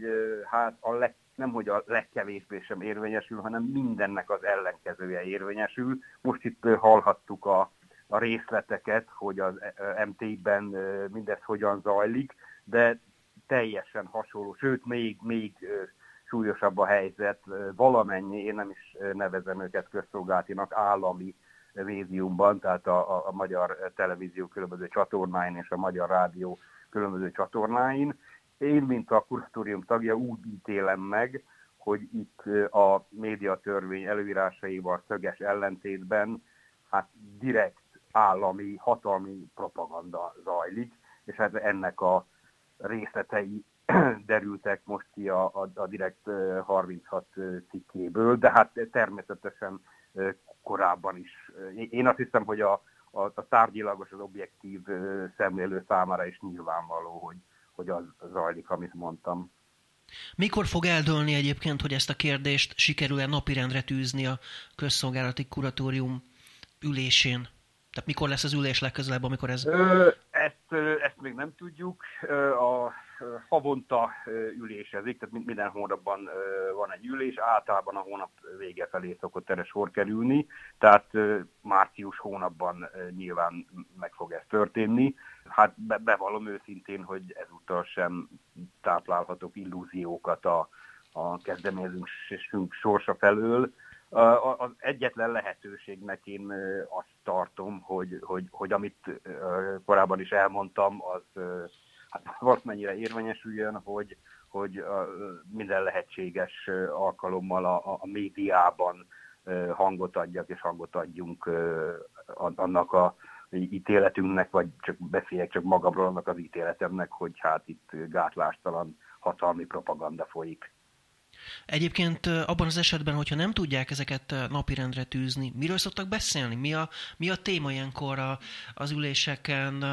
[0.50, 5.98] hát a leg, nem hogy a legkevésbé sem érvényesül, hanem mindennek az ellenkezője érvényesül.
[6.20, 7.70] Most itt hallhattuk a
[8.10, 9.54] a részleteket, hogy az
[10.06, 10.62] MT-ben
[11.12, 13.00] mindez hogyan zajlik, de
[13.46, 15.52] teljesen hasonló, sőt még, még
[16.24, 17.40] súlyosabb a helyzet,
[17.76, 21.34] valamennyi, én nem is nevezem őket közszolgáltinak, állami
[21.72, 26.58] médiumban, tehát a, a, a magyar televízió különböző csatornáin és a magyar rádió
[26.90, 28.18] különböző csatornáin.
[28.58, 31.44] Én, mint a kuratórium tagja úgy ítélem meg,
[31.76, 32.42] hogy itt
[32.72, 36.42] a médiatörvény előírásaival szöges ellentétben
[36.90, 37.79] hát direkt
[38.12, 40.92] állami, hatalmi propaganda zajlik,
[41.24, 42.26] és hát ennek a
[42.76, 43.64] részletei
[44.26, 46.28] derültek most ki a, a, a Direkt
[46.64, 47.26] 36
[47.70, 49.80] cikkéből, de hát természetesen
[50.62, 51.50] korábban is.
[51.90, 54.80] Én azt hiszem, hogy a, a, a tárgyilagos, az objektív
[55.36, 57.36] szemlélő számára is nyilvánvaló, hogy,
[57.72, 59.52] hogy az zajlik, amit mondtam.
[60.36, 64.38] Mikor fog eldőlni egyébként, hogy ezt a kérdést sikerül-e napirendre tűzni a
[64.76, 66.22] közszolgálati kuratórium
[66.80, 67.48] ülésén?
[67.92, 69.64] Tehát mikor lesz az ülés legközelebb, amikor ez...
[70.30, 70.72] Ezt,
[71.02, 72.02] ezt még nem tudjuk.
[72.60, 72.92] A
[73.48, 74.10] havonta
[74.60, 76.28] ülésezik, tehát minden hónapban
[76.74, 80.46] van egy ülés, általában a hónap vége felé szokott erre sor kerülni,
[80.78, 81.06] tehát
[81.60, 83.66] március hónapban nyilván
[84.00, 85.14] meg fog ez történni.
[85.48, 88.28] Hát bevallom őszintén, hogy ezúttal sem
[88.80, 90.68] táplálhatok illúziókat a,
[91.12, 93.72] a kezdeményezésünk sorsa felől,
[94.58, 96.52] az egyetlen lehetőségnek én
[96.88, 99.20] azt tartom, hogy, hogy, hogy amit
[99.84, 101.42] korábban is elmondtam, az
[102.10, 104.16] hát valamennyire érvényesüljön, hogy,
[104.48, 104.84] hogy
[105.52, 109.06] minden lehetséges alkalommal a, a médiában
[109.72, 111.50] hangot adjak és hangot adjunk
[112.54, 113.16] annak a
[113.50, 120.24] ítéletünknek, vagy csak beszéljek csak magamról annak az ítéletemnek, hogy hát itt gátlástalan hatalmi propaganda
[120.24, 120.72] folyik.
[121.66, 126.54] Egyébként abban az esetben, hogyha nem tudják ezeket napirendre tűzni, miről szoktak beszélni?
[126.54, 128.38] Mi a, mi a téma ilyenkor
[128.74, 129.84] az üléseken?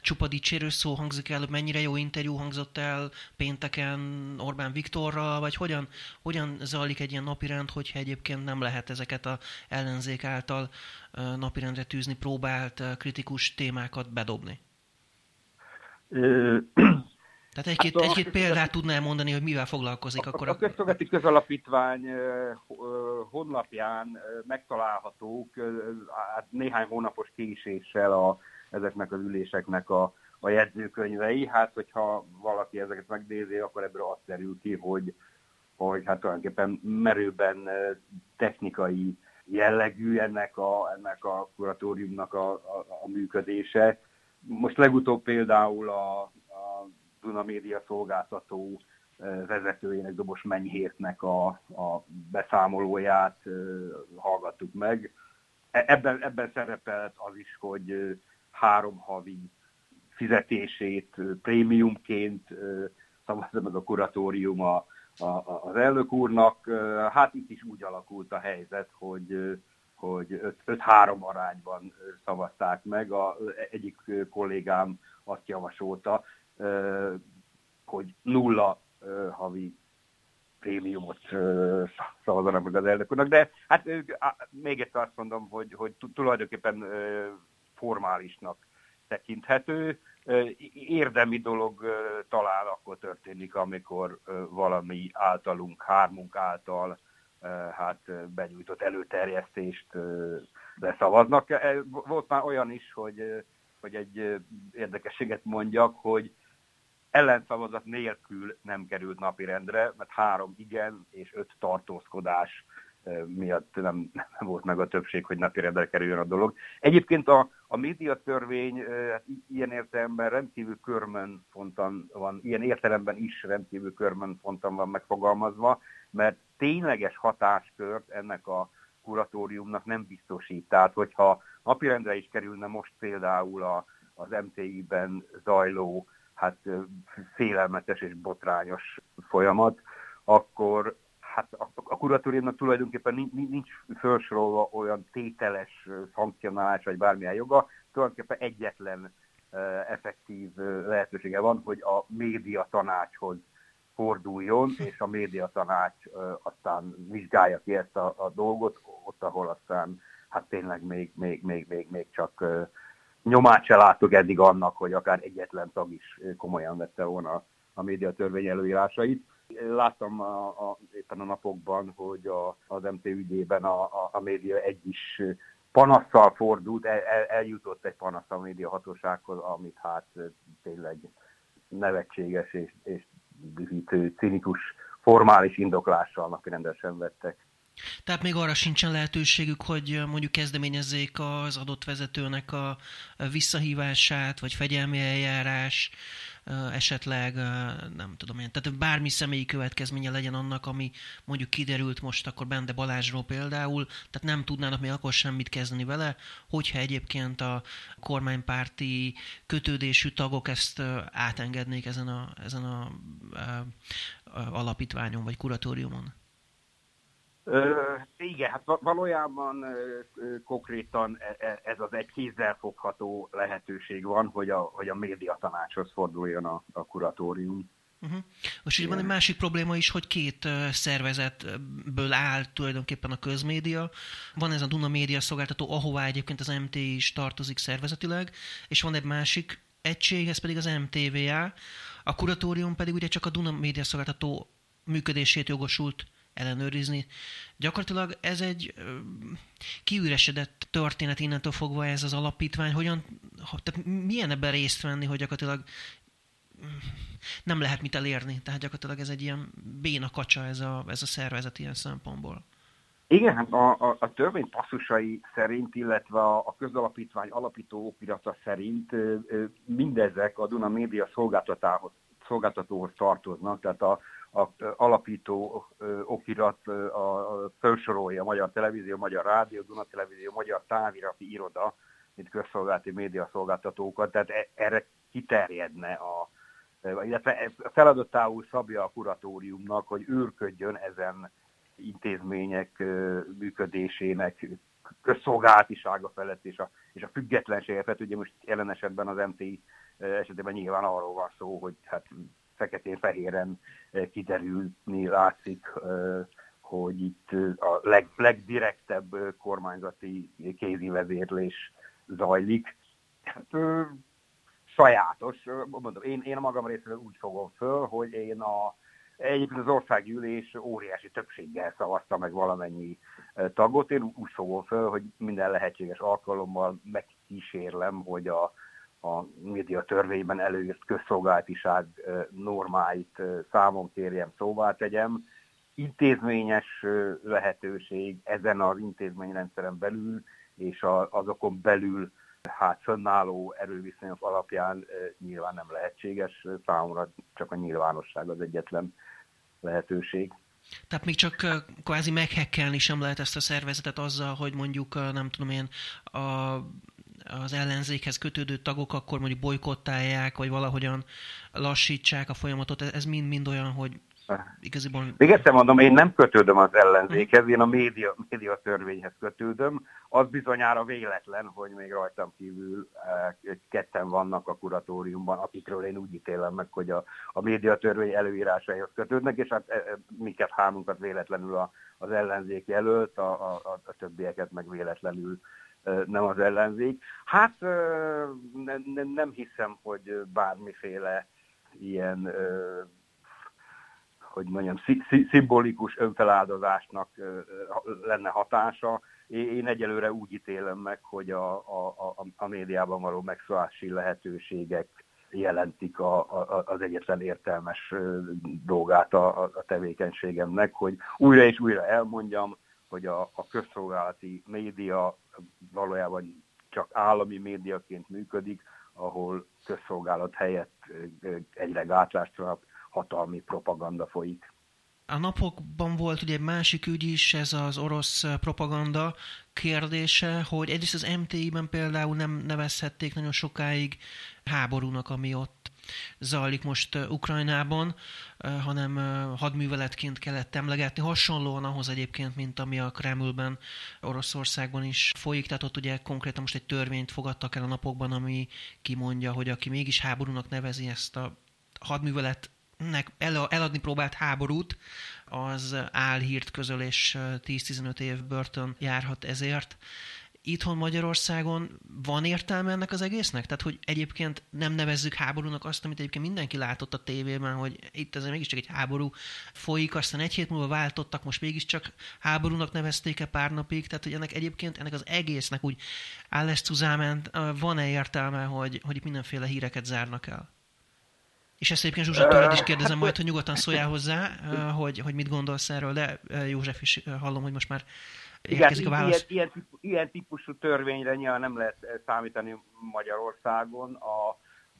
[0.00, 4.00] Csupa dicsérő szó hangzik el, mennyire jó interjú hangzott el pénteken
[4.38, 5.88] Orbán Viktorral, vagy hogyan,
[6.22, 9.38] hogyan zajlik egy ilyen napirend, hogyha egyébként nem lehet ezeket a
[9.68, 10.70] ellenzék által
[11.36, 14.60] napirendre tűzni próbált kritikus témákat bedobni?
[17.56, 20.48] Tehát egy-két, hát egy-két példát tudnál mondani, hogy mivel foglalkozik a, akkor?
[20.48, 22.06] A, Közszolgálati Közalapítvány
[23.30, 25.54] honlapján megtalálhatók
[26.34, 28.38] hát néhány hónapos késéssel a,
[28.70, 31.46] ezeknek az üléseknek a, a jegyzőkönyvei.
[31.46, 35.14] Hát, hogyha valaki ezeket megnézi, akkor ebből azt derül ki, hogy,
[35.76, 37.68] hogy hát tulajdonképpen merőben
[38.36, 44.00] technikai jellegű ennek a, ennek a kuratóriumnak a, a, a működése.
[44.40, 46.32] Most legutóbb például a,
[47.26, 48.80] Duna Média szolgáltató
[49.46, 53.42] vezetőjének, Dobos Menyhértnek a, a beszámolóját
[54.16, 55.12] hallgattuk meg.
[55.70, 58.18] E, ebben, ebben szerepelt az is, hogy
[58.50, 59.38] három havi
[60.08, 62.48] fizetését prémiumként
[63.26, 64.86] szavazza meg a kuratórium a,
[65.18, 66.70] a, az elnök úrnak.
[67.12, 69.58] Hát itt is úgy alakult a helyzet, hogy
[69.96, 71.92] hogy 5-3 arányban
[72.24, 73.12] szavazták meg.
[73.12, 73.36] A,
[73.70, 73.96] egyik
[74.30, 76.24] kollégám azt javasolta,
[77.84, 78.80] hogy nulla
[79.30, 79.76] havi
[80.60, 81.18] prémiumot
[82.24, 83.88] szavazanak meg az elnöknek, de hát
[84.50, 86.84] még egyszer azt mondom, hogy, hogy tulajdonképpen
[87.74, 88.66] formálisnak
[89.08, 90.00] tekinthető.
[90.72, 91.84] Érdemi dolog
[92.28, 94.18] talán akkor történik, amikor
[94.50, 96.98] valami általunk, hármunk által
[97.72, 99.86] hát benyújtott előterjesztést
[100.74, 101.48] leszavaznak.
[101.90, 103.44] Volt már olyan is, hogy,
[103.80, 104.40] hogy egy
[104.72, 106.32] érdekességet mondjak, hogy
[107.16, 112.64] ellenszavazat nélkül nem került napirendre, mert három igen és öt tartózkodás
[113.26, 116.54] miatt nem, nem volt meg a többség, hogy napirendre kerüljön a dolog.
[116.80, 123.94] Egyébként a, a médiatörvény hát ilyen értelemben rendkívül körmön fontan van, ilyen értelemben is rendkívül
[123.94, 128.70] körmön fontan van megfogalmazva, mert tényleges hatáskört ennek a
[129.02, 130.68] kuratóriumnak nem biztosít.
[130.68, 136.56] Tehát, hogyha napirendre is kerülne most például a, az MTI-ben zajló hát
[137.34, 139.80] félelmetes és botrányos folyamat,
[140.24, 148.38] akkor hát a, a kuratóriumnak tulajdonképpen nincs, felsorolva olyan tételes szankcionálás vagy bármilyen joga, tulajdonképpen
[148.38, 149.14] egyetlen
[149.88, 150.54] effektív
[150.86, 153.36] lehetősége van, hogy a média tanácshoz
[153.94, 156.04] forduljon, és a média tanács
[156.42, 161.66] aztán vizsgálja ki ezt a, a dolgot, ott, ahol aztán hát tényleg még, még, még,
[161.68, 162.44] még, még csak
[163.28, 168.46] nyomát se láttuk eddig annak, hogy akár egyetlen tag is komolyan vette volna a médiatörvény
[168.46, 169.24] előírásait.
[169.68, 174.56] Láttam a, a, éppen a napokban, hogy a, az MT ügyében a, a, a média
[174.56, 175.22] egy is
[175.72, 180.06] panasszal fordult, el, el, eljutott egy panasz a média hatósághoz, amit hát
[180.62, 180.98] tényleg
[181.68, 183.06] nevetséges és, és
[183.54, 184.60] dühítő, cinikus,
[185.00, 187.45] formális indoklással napirendesen vettek.
[188.04, 192.78] Tehát még arra sincsen lehetőségük, hogy mondjuk kezdeményezzék az adott vezetőnek a
[193.30, 195.90] visszahívását, vagy fegyelmi eljárás,
[196.72, 197.34] esetleg,
[197.96, 200.90] nem tudom én, tehát bármi személyi következménye legyen annak, ami
[201.24, 206.16] mondjuk kiderült most akkor Bende Balázsról például, tehát nem tudnának még akkor semmit kezdeni vele,
[206.48, 207.62] hogyha egyébként a
[208.00, 209.14] kormánypárti
[209.46, 212.90] kötődésű tagok ezt átengednék ezen a, ezen a,
[213.32, 213.66] a,
[214.24, 216.14] a alapítványon vagy kuratóriumon.
[218.16, 219.64] Igen, hát valójában
[220.44, 226.44] konkrétan e, e, ez az egy kézzelfogható lehetőség van, hogy a, hogy a médiatanácshoz forduljon
[226.44, 227.70] a, a kuratórium.
[228.00, 228.18] Uh-huh.
[228.64, 233.90] Most így van egy másik probléma is, hogy két szervezetből áll tulajdonképpen a közmédia.
[234.34, 238.30] Van ez a Duna Média szolgáltató, ahová egyébként az MT is tartozik szervezetileg,
[238.68, 241.52] és van egy másik egység, ez pedig az MTVA.
[242.04, 244.50] A kuratórium pedig ugye csak a Duna Média szolgáltató
[244.84, 246.04] működését jogosult
[246.36, 247.06] ellenőrizni.
[247.56, 248.74] Gyakorlatilag ez egy
[249.84, 252.72] kiüresedett történet innentől fogva ez az alapítvány.
[252.72, 253.04] Hogyan,
[253.62, 255.64] tehát milyen ebben részt venni, hogy gyakorlatilag
[257.44, 258.40] nem lehet mit elérni.
[258.44, 262.44] Tehát gyakorlatilag ez egy ilyen béna kacsa ez a, ez a szervezet ilyen szempontból.
[263.08, 268.90] Igen, hát a, a, a törvény passzusai szerint, illetve a, a közalapítvány alapító okirata szerint
[269.64, 271.90] mindezek a Duna média szolgáltatához,
[272.26, 273.98] szolgáltatóhoz tartoznak, tehát a,
[274.36, 275.66] a alapító
[276.04, 281.74] okirat a, felsorolja a Magyar Televízió, Magyar Rádió, Duna Televízió, Magyar Távirati Iroda,
[282.14, 286.30] mint közszolgálati média szolgáltatókat, tehát e, erre kiterjedne a,
[287.04, 291.30] illetve feladatául szabja a kuratóriumnak, hogy őrködjön ezen
[291.74, 292.78] intézmények
[293.38, 294.48] működésének
[295.02, 298.00] közszolgálatisága felett és a, és a függetlensége felett.
[298.00, 299.62] Ugye most jelen esetben az MTI
[299.98, 302.06] esetében nyilván arról van szó, hogy hát
[302.56, 303.60] feketén-fehéren
[304.10, 305.66] kiderülni látszik,
[306.60, 311.72] hogy itt a leg, legdirektebb kormányzati kézi vezérlés
[312.06, 312.76] zajlik.
[313.22, 313.46] Hát,
[314.64, 318.76] sajátos, mondom, én, én a magam részéről úgy fogom föl, hogy én a,
[319.16, 322.98] egyébként az országgyűlés óriási többséggel szavazta meg valamennyi
[323.54, 323.90] tagot.
[323.90, 328.52] Én úgy fogom föl, hogy minden lehetséges alkalommal megkísérlem, hogy a,
[329.00, 331.86] a média törvényben előírt közszolgáltiság
[332.30, 335.28] normáit számon kérjem, szóvá tegyem.
[335.74, 336.84] Intézményes
[337.22, 340.22] lehetőség ezen az intézményrendszeren belül
[340.56, 342.12] és azokon belül
[342.48, 344.86] hát fönnálló erőviszonyok alapján
[345.18, 348.94] nyilván nem lehetséges, számomra csak a nyilvánosság az egyetlen
[349.60, 350.32] lehetőség.
[350.88, 355.50] Tehát még csak kvázi meghekkelni sem lehet ezt a szervezetet azzal, hogy mondjuk, nem tudom
[355.50, 355.68] én,
[356.04, 356.56] a,
[357.44, 361.04] az ellenzékhez kötődő tagok akkor mondjuk bolykottálják, vagy valahogyan
[361.52, 362.82] lassítsák a folyamatot.
[362.82, 364.00] Ez mind-mind olyan, hogy
[364.60, 365.02] Igaziból...
[365.16, 369.86] Még egyszer mondom, én nem kötődöm az ellenzékhez, én a média, média törvényhez kötődöm.
[370.08, 376.14] Az bizonyára véletlen, hogy még rajtam kívül eh, ketten vannak a kuratóriumban, akikről én úgy
[376.14, 379.82] ítélem meg, hogy a, a média törvény előírásaihoz kötődnek, és hát eh,
[380.18, 385.40] minket hármunkat véletlenül a, az ellenzék jelölt, a, a, a többieket meg véletlenül
[386.06, 387.02] nem az ellenzék.
[387.24, 387.60] Hát
[389.14, 391.26] nem, hiszem, hogy bármiféle
[391.78, 392.34] ilyen
[394.36, 394.76] hogy mondjam,
[395.30, 397.08] szimbolikus önfeláldozásnak
[398.02, 399.00] lenne hatása.
[399.26, 404.88] Én egyelőre úgy ítélem meg, hogy a, a, a, a médiában való megszólási lehetőségek
[405.30, 407.94] jelentik a, a, az egyetlen értelmes
[408.64, 412.56] dolgát a, a tevékenységemnek, hogy újra és újra elmondjam,
[412.96, 415.18] hogy a, a közszolgálati média
[415.72, 420.84] valójában csak állami médiaként működik, ahol közszolgálat helyett
[421.50, 424.52] egyre gátlástalanabb hatalmi propaganda folyik.
[425.06, 429.14] A napokban volt ugye egy másik ügy is, ez az orosz propaganda
[429.52, 433.96] kérdése, hogy egyrészt az MTI-ben például nem nevezhették nagyon sokáig
[434.44, 435.55] háborúnak, ami ott
[436.18, 437.94] zajlik most Ukrajnában,
[438.38, 438.96] hanem
[439.36, 443.58] hadműveletként kellett emlegetni, hasonlóan ahhoz egyébként, mint ami a Kremlben,
[444.00, 448.48] Oroszországban is folyik, tehát ott ugye konkrétan most egy törvényt fogadtak el a napokban, ami
[448.82, 451.40] kimondja, hogy aki mégis háborúnak nevezi ezt a
[451.80, 453.12] hadművelet nek
[453.48, 454.78] eladni próbált háborút,
[455.24, 459.76] az álhírt közöl, és 10-15 év börtön járhat ezért.
[460.48, 463.46] Itthon Magyarországon van értelme ennek az egésznek?
[463.46, 468.16] Tehát, hogy egyébként nem nevezzük háborúnak azt, amit egyébként mindenki látott a tévében, hogy itt
[468.16, 469.10] azért mégiscsak egy háború
[469.52, 474.32] folyik, aztán egy hét múlva váltottak, most mégiscsak háborúnak nevezték-e pár napig, tehát, hogy ennek
[474.32, 475.76] egyébként ennek az egésznek úgy
[476.28, 476.54] áll
[477.58, 480.54] van-e értelme, hogy, hogy itt mindenféle híreket zárnak el?
[481.58, 484.36] És ezt egyébként Zsuzsa tőled is kérdezem majd, hogy nyugodtan szóljál hozzá,
[484.72, 487.84] hogy, hogy mit gondolsz erről, de József is hallom, hogy most már
[488.48, 489.24] érkezik a válasz.
[489.28, 493.94] Ilyen, ilyen, ilyen típusú törvényre nyilván nem lehet számítani Magyarországon.
[493.94, 494.28] A,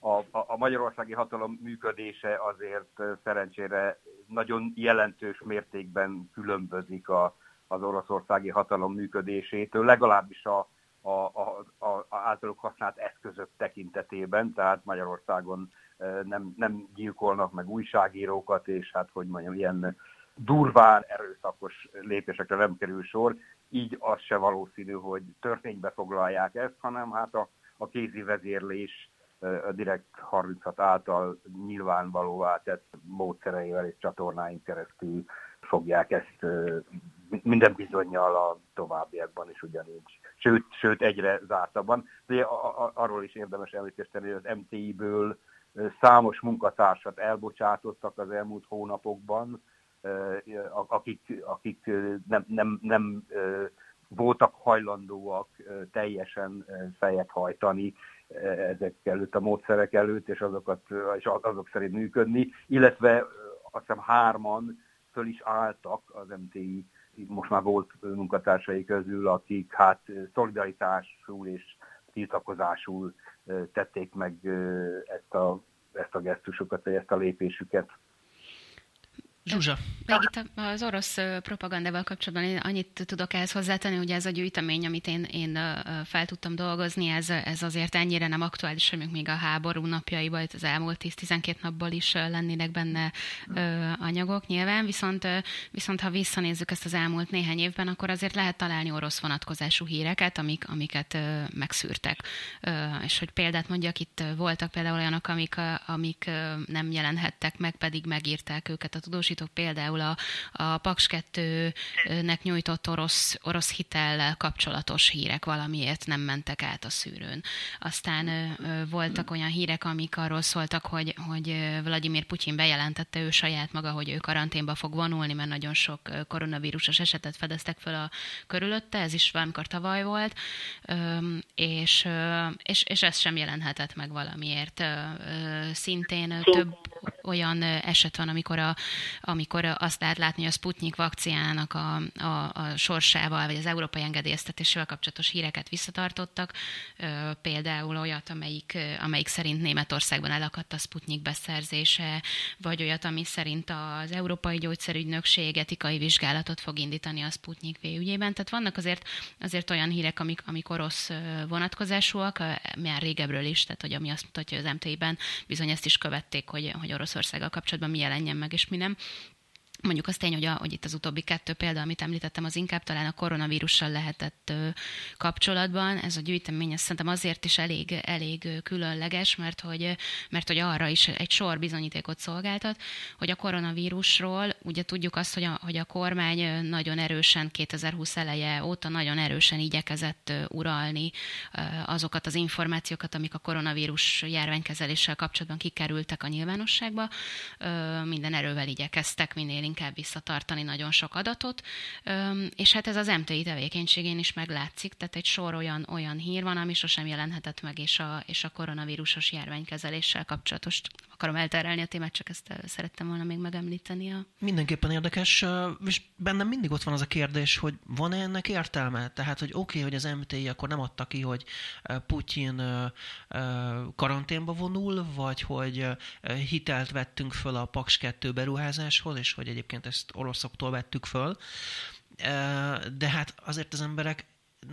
[0.09, 8.95] a, a magyarországi hatalom működése azért szerencsére nagyon jelentős mértékben különbözik a, az oroszországi hatalom
[8.95, 10.69] működésétől, legalábbis a,
[11.01, 15.73] a, a, a, a általuk használt eszközök tekintetében, tehát Magyarországon
[16.23, 19.97] nem, nem gyilkolnak meg újságírókat, és hát hogy mondjam, ilyen
[20.37, 23.37] durván erőszakos lépésekre nem kerül sor,
[23.69, 29.73] így az se valószínű, hogy törvénybe foglalják ezt, hanem hát a, a kézi vezérlés a
[29.73, 35.25] Direkt 36 által nyilvánvalóvá tett módszereivel és csatornáink keresztül
[35.61, 36.47] fogják ezt
[37.43, 40.21] minden bizonyal a továbbiakban is ugyanígy.
[40.37, 42.09] Sőt, sőt egyre zártabban.
[42.27, 42.47] De
[42.95, 45.39] arról is érdemes említést tenni, hogy az MTI-ből
[46.01, 49.63] Számos munkatársat elbocsátottak az elmúlt hónapokban,
[50.87, 51.91] akik, akik
[52.29, 53.27] nem, nem, nem
[54.09, 55.49] voltak hajlandóak
[55.93, 56.67] teljesen
[56.99, 57.95] fejet hajtani
[58.69, 60.81] ezek előtt, a módszerek előtt, és, azokat,
[61.19, 63.27] és azok szerint működni, illetve
[63.71, 66.87] azt hiszem hárman föl is álltak az MTI
[67.25, 70.01] most már volt munkatársai közül, akik hát
[70.35, 71.63] szolidaritásul és
[72.13, 73.15] tiltakozásul
[73.73, 74.39] tették meg
[75.07, 75.61] ezt a,
[75.93, 77.89] ezt a gesztusokat, vagy ezt a lépésüket.
[79.47, 79.79] Zsuzsa.
[80.07, 84.87] Még itt az orosz propagandával kapcsolatban én annyit tudok ehhez hozzátenni, hogy ez a gyűjtemény,
[84.87, 85.59] amit én, én
[86.05, 90.65] fel tudtam dolgozni, ez, ez azért ennyire nem aktuális, hogy még a háború napjaiban, az
[90.65, 93.13] elmúlt 10-12 napból is lennének benne
[94.01, 95.27] anyagok nyilván, viszont,
[95.71, 100.39] viszont ha visszanézzük ezt az elmúlt néhány évben, akkor azért lehet találni orosz vonatkozású híreket,
[100.39, 101.19] amik, amiket
[101.55, 102.23] megszűrtek.
[103.05, 105.55] És hogy példát mondjak, itt voltak például olyanok, amik,
[105.87, 106.31] amik
[106.67, 110.17] nem jelenhettek meg, pedig megírták őket a tudósítók, például a,
[110.53, 117.43] a Paks 2-nek nyújtott orosz, orosz hitellel kapcsolatos hírek valamiért nem mentek át a szűrőn.
[117.79, 118.57] Aztán
[118.91, 124.11] voltak olyan hírek, amik arról szóltak, hogy, hogy Vladimir Putyin bejelentette ő saját maga, hogy
[124.11, 128.11] ő karanténba fog vonulni, mert nagyon sok koronavírusos esetet fedeztek föl a
[128.47, 130.35] körülötte, ez is valamikor tavaly volt,
[131.55, 132.09] és,
[132.63, 134.85] és, és ez sem jelenhetett meg valamiért.
[135.73, 136.86] Szintén több
[137.23, 138.77] olyan eset van, amikor, a,
[139.21, 144.03] amikor azt lehet látni, hogy a Sputnik vakcinának a, a, a sorsával, vagy az európai
[144.03, 146.53] engedélyeztetésével kapcsolatos híreket visszatartottak.
[147.43, 152.23] Például olyat, amelyik, amelyik szerint Németországban elakadt a Sputnik beszerzése,
[152.59, 158.33] vagy olyat, ami szerint az Európai Gyógyszerügynökség etikai vizsgálatot fog indítani a Sputnik V ügyében.
[158.33, 159.09] Tehát vannak azért,
[159.41, 161.11] azért olyan hírek, amik, amik orosz
[161.49, 162.39] vonatkozásúak,
[162.77, 166.49] már régebről is, tehát hogy ami azt mutatja, hogy az MT-ben bizony ezt is követték,
[166.49, 168.97] hogy, hogy Oroszországgal kapcsolatban mi jelenjen meg, és mi nem.
[169.83, 172.83] Mondjuk az tény, hogy, a, hogy itt az utóbbi kettő példa, amit említettem, az inkább
[172.83, 174.69] talán a koronavírussal lehetett ö,
[175.17, 175.99] kapcsolatban.
[175.99, 179.97] Ez a gyűjtemény ez szerintem azért is elég, elég különleges, mert hogy,
[180.31, 182.81] mert hogy arra is egy sor bizonyítékot szolgáltat,
[183.19, 188.65] hogy a koronavírusról ugye tudjuk azt, hogy a, hogy a kormány nagyon erősen 2020 eleje
[188.65, 191.11] óta nagyon erősen igyekezett uralni
[191.87, 197.09] azokat az információkat, amik a koronavírus járványkezeléssel kapcsolatban kikerültek a nyilvánosságba.
[198.05, 201.63] Minden erővel igyekeztek minél inkább visszatartani nagyon sok adatot,
[202.57, 206.57] és hát ez az MTI tevékenységén is meglátszik, tehát egy sor olyan, olyan hír van,
[206.57, 210.81] ami sosem jelenhetett meg, és a, és a koronavírusos járványkezeléssel kapcsolatos.
[211.13, 214.13] Akarom elterelni a témát, csak ezt szerettem volna még megemlíteni.
[214.13, 214.27] A...
[214.39, 215.45] Mindenképpen érdekes,
[215.87, 219.09] és bennem mindig ott van az a kérdés, hogy van-e ennek értelme?
[219.09, 221.45] Tehát, hogy oké, okay, hogy az MTI akkor nem adta ki, hogy
[222.07, 222.63] Putyin
[223.97, 225.87] karanténba vonul, vagy hogy
[226.49, 231.37] hitelt vettünk föl a Paks 2 beruházáshoz, és hogy egyébként ezt oroszoktól vettük föl.
[232.97, 234.25] De hát azért az emberek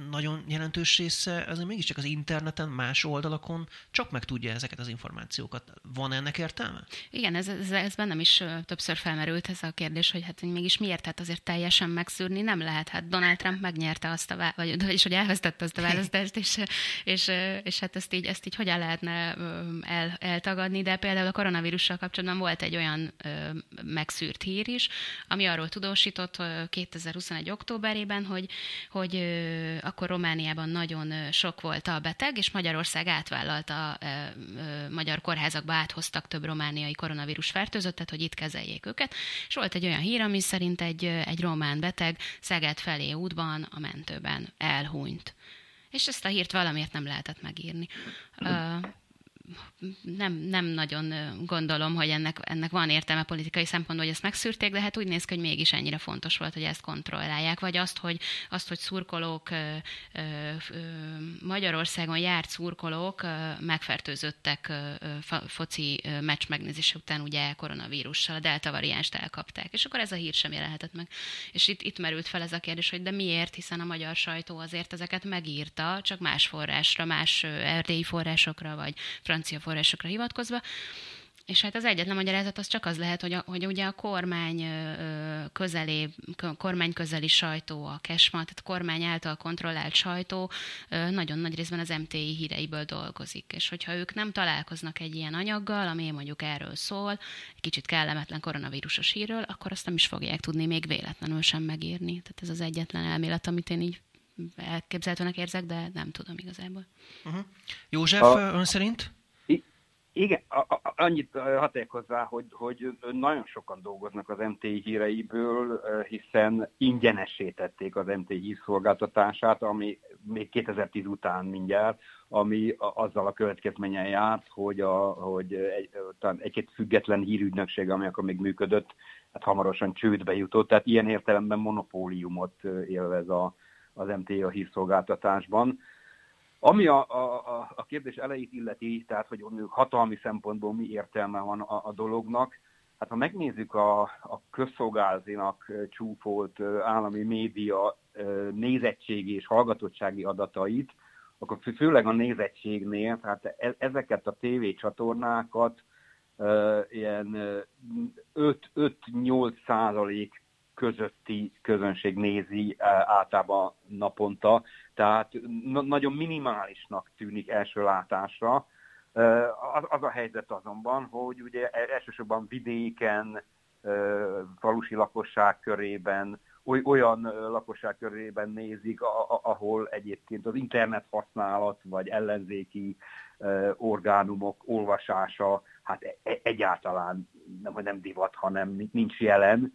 [0.10, 5.74] nagyon jelentős része azért mégiscsak az interneten, más oldalakon csak meg tudja ezeket az információkat.
[5.94, 6.84] Van ennek értelme?
[7.10, 11.06] Igen, ez, ez, ez bennem is többször felmerült ez a kérdés, hogy hát mégis miért
[11.06, 12.90] hát azért teljesen megszűrni nem lehet.
[12.90, 16.58] Hát Donald Trump megnyerte azt a vá- vagy, vagyis hogy elvesztette azt a választást, és,
[17.04, 17.32] és,
[17.64, 19.36] és hát ezt így, ezt így hogyan lehetne
[19.82, 23.14] el, eltagadni, de például a koronavírussal kapcsolatban volt egy olyan
[23.84, 24.90] megszűrt hír is,
[25.28, 27.50] ami arról tudósított 2021.
[27.50, 28.50] októberében, hogy,
[28.90, 29.16] hogy
[29.84, 33.98] akkor Romániában nagyon sok volt a beteg, és Magyarország átvállalta,
[34.90, 39.14] magyar kórházakba áthoztak több romániai koronavírus fertőzöttet, hogy itt kezeljék őket.
[39.48, 43.80] És volt egy olyan hír, ami szerint egy, egy román beteg Szeged felé útban, a
[43.80, 45.36] mentőben elhunyt.
[45.90, 47.88] És ezt a hírt valamiért nem lehetett megírni
[50.02, 51.14] nem, nem nagyon
[51.46, 55.26] gondolom, hogy ennek, ennek van értelme politikai szempontból, hogy ezt megszűrték, de hát úgy néz
[55.26, 58.20] ki, hogy mégis ennyire fontos volt, hogy ezt kontrollálják, vagy azt, hogy,
[58.50, 59.50] azt, hogy szurkolók
[61.42, 63.26] Magyarországon járt szurkolók
[63.60, 64.72] megfertőzöttek
[65.48, 70.34] foci meccs megnézése után ugye koronavírussal, a delta variánst elkapták, és akkor ez a hír
[70.34, 71.08] sem jelenhetett meg.
[71.52, 74.58] És itt, itt merült fel ez a kérdés, hogy de miért, hiszen a magyar sajtó
[74.58, 80.62] azért ezeket megírta, csak más forrásra, más erdélyi forrásokra, vagy francia forrásokra hivatkozva,
[81.46, 84.66] és hát az egyetlen magyarázat az csak az lehet, hogy, a, hogy ugye a kormány
[85.52, 86.10] közelé,
[86.58, 90.52] kormány közeli sajtó, a KESMA, tehát a kormány által kontrollált sajtó
[90.90, 93.54] nagyon nagy részben az MTI híreiből dolgozik.
[93.56, 97.12] És hogyha ők nem találkoznak egy ilyen anyaggal, ami mondjuk erről szól,
[97.56, 102.12] egy kicsit kellemetlen koronavírusos hírről, akkor azt nem is fogják tudni még véletlenül sem megírni.
[102.12, 104.02] Tehát ez az egyetlen elmélet, amit én így
[104.56, 106.88] elképzelhetőnek érzek, de nem tudom igazából.
[107.26, 107.46] Uh-huh.
[107.90, 108.38] József, a...
[108.38, 109.12] ön szerint?
[110.16, 110.42] Igen,
[110.96, 118.40] annyit haték hozzá, hogy, hogy nagyon sokan dolgoznak az MTI híreiből, hiszen ingyenesítették az MTI
[118.40, 125.90] hírszolgáltatását, ami még 2010 után mindjárt, ami azzal a következményen járt, hogy, a, hogy egy,
[126.38, 128.96] egy-két független hírügynökség, ami akkor még működött,
[129.32, 133.56] hát hamarosan csődbe jutott, tehát ilyen értelemben monopóliumot élvez a,
[133.94, 135.80] az a hírszolgáltatásban.
[136.66, 141.82] Ami a, a, a kérdés elejét illeti, tehát hogy hatalmi szempontból mi értelme van a,
[141.86, 142.60] a dolognak,
[143.00, 147.98] Hát ha megnézzük a, a közszolgálatinak csúfolt állami média
[148.52, 150.92] nézettségi és hallgatottsági adatait,
[151.38, 155.84] akkor főleg a nézettségnél, tehát e, ezeket a tévécsatornákat
[156.90, 157.38] ilyen
[158.36, 160.43] 5-8 százalék
[160.74, 164.64] közötti közönség nézi általában naponta,
[164.94, 165.32] tehát
[165.72, 168.68] nagyon minimálisnak tűnik első látásra.
[169.74, 173.42] Az, az a helyzet azonban, hogy ugye e, elsősorban vidéken,
[174.60, 176.40] falusi lakosság körében,
[176.84, 177.22] olyan
[177.52, 179.02] lakosság körében nézik,
[179.42, 182.98] ahol egyébként az internet használat, vagy ellenzéki
[183.78, 187.30] orgánumok olvasása, hát e, e, egyáltalán
[187.62, 189.74] nem, hogy nem divat, hanem nincs jelen.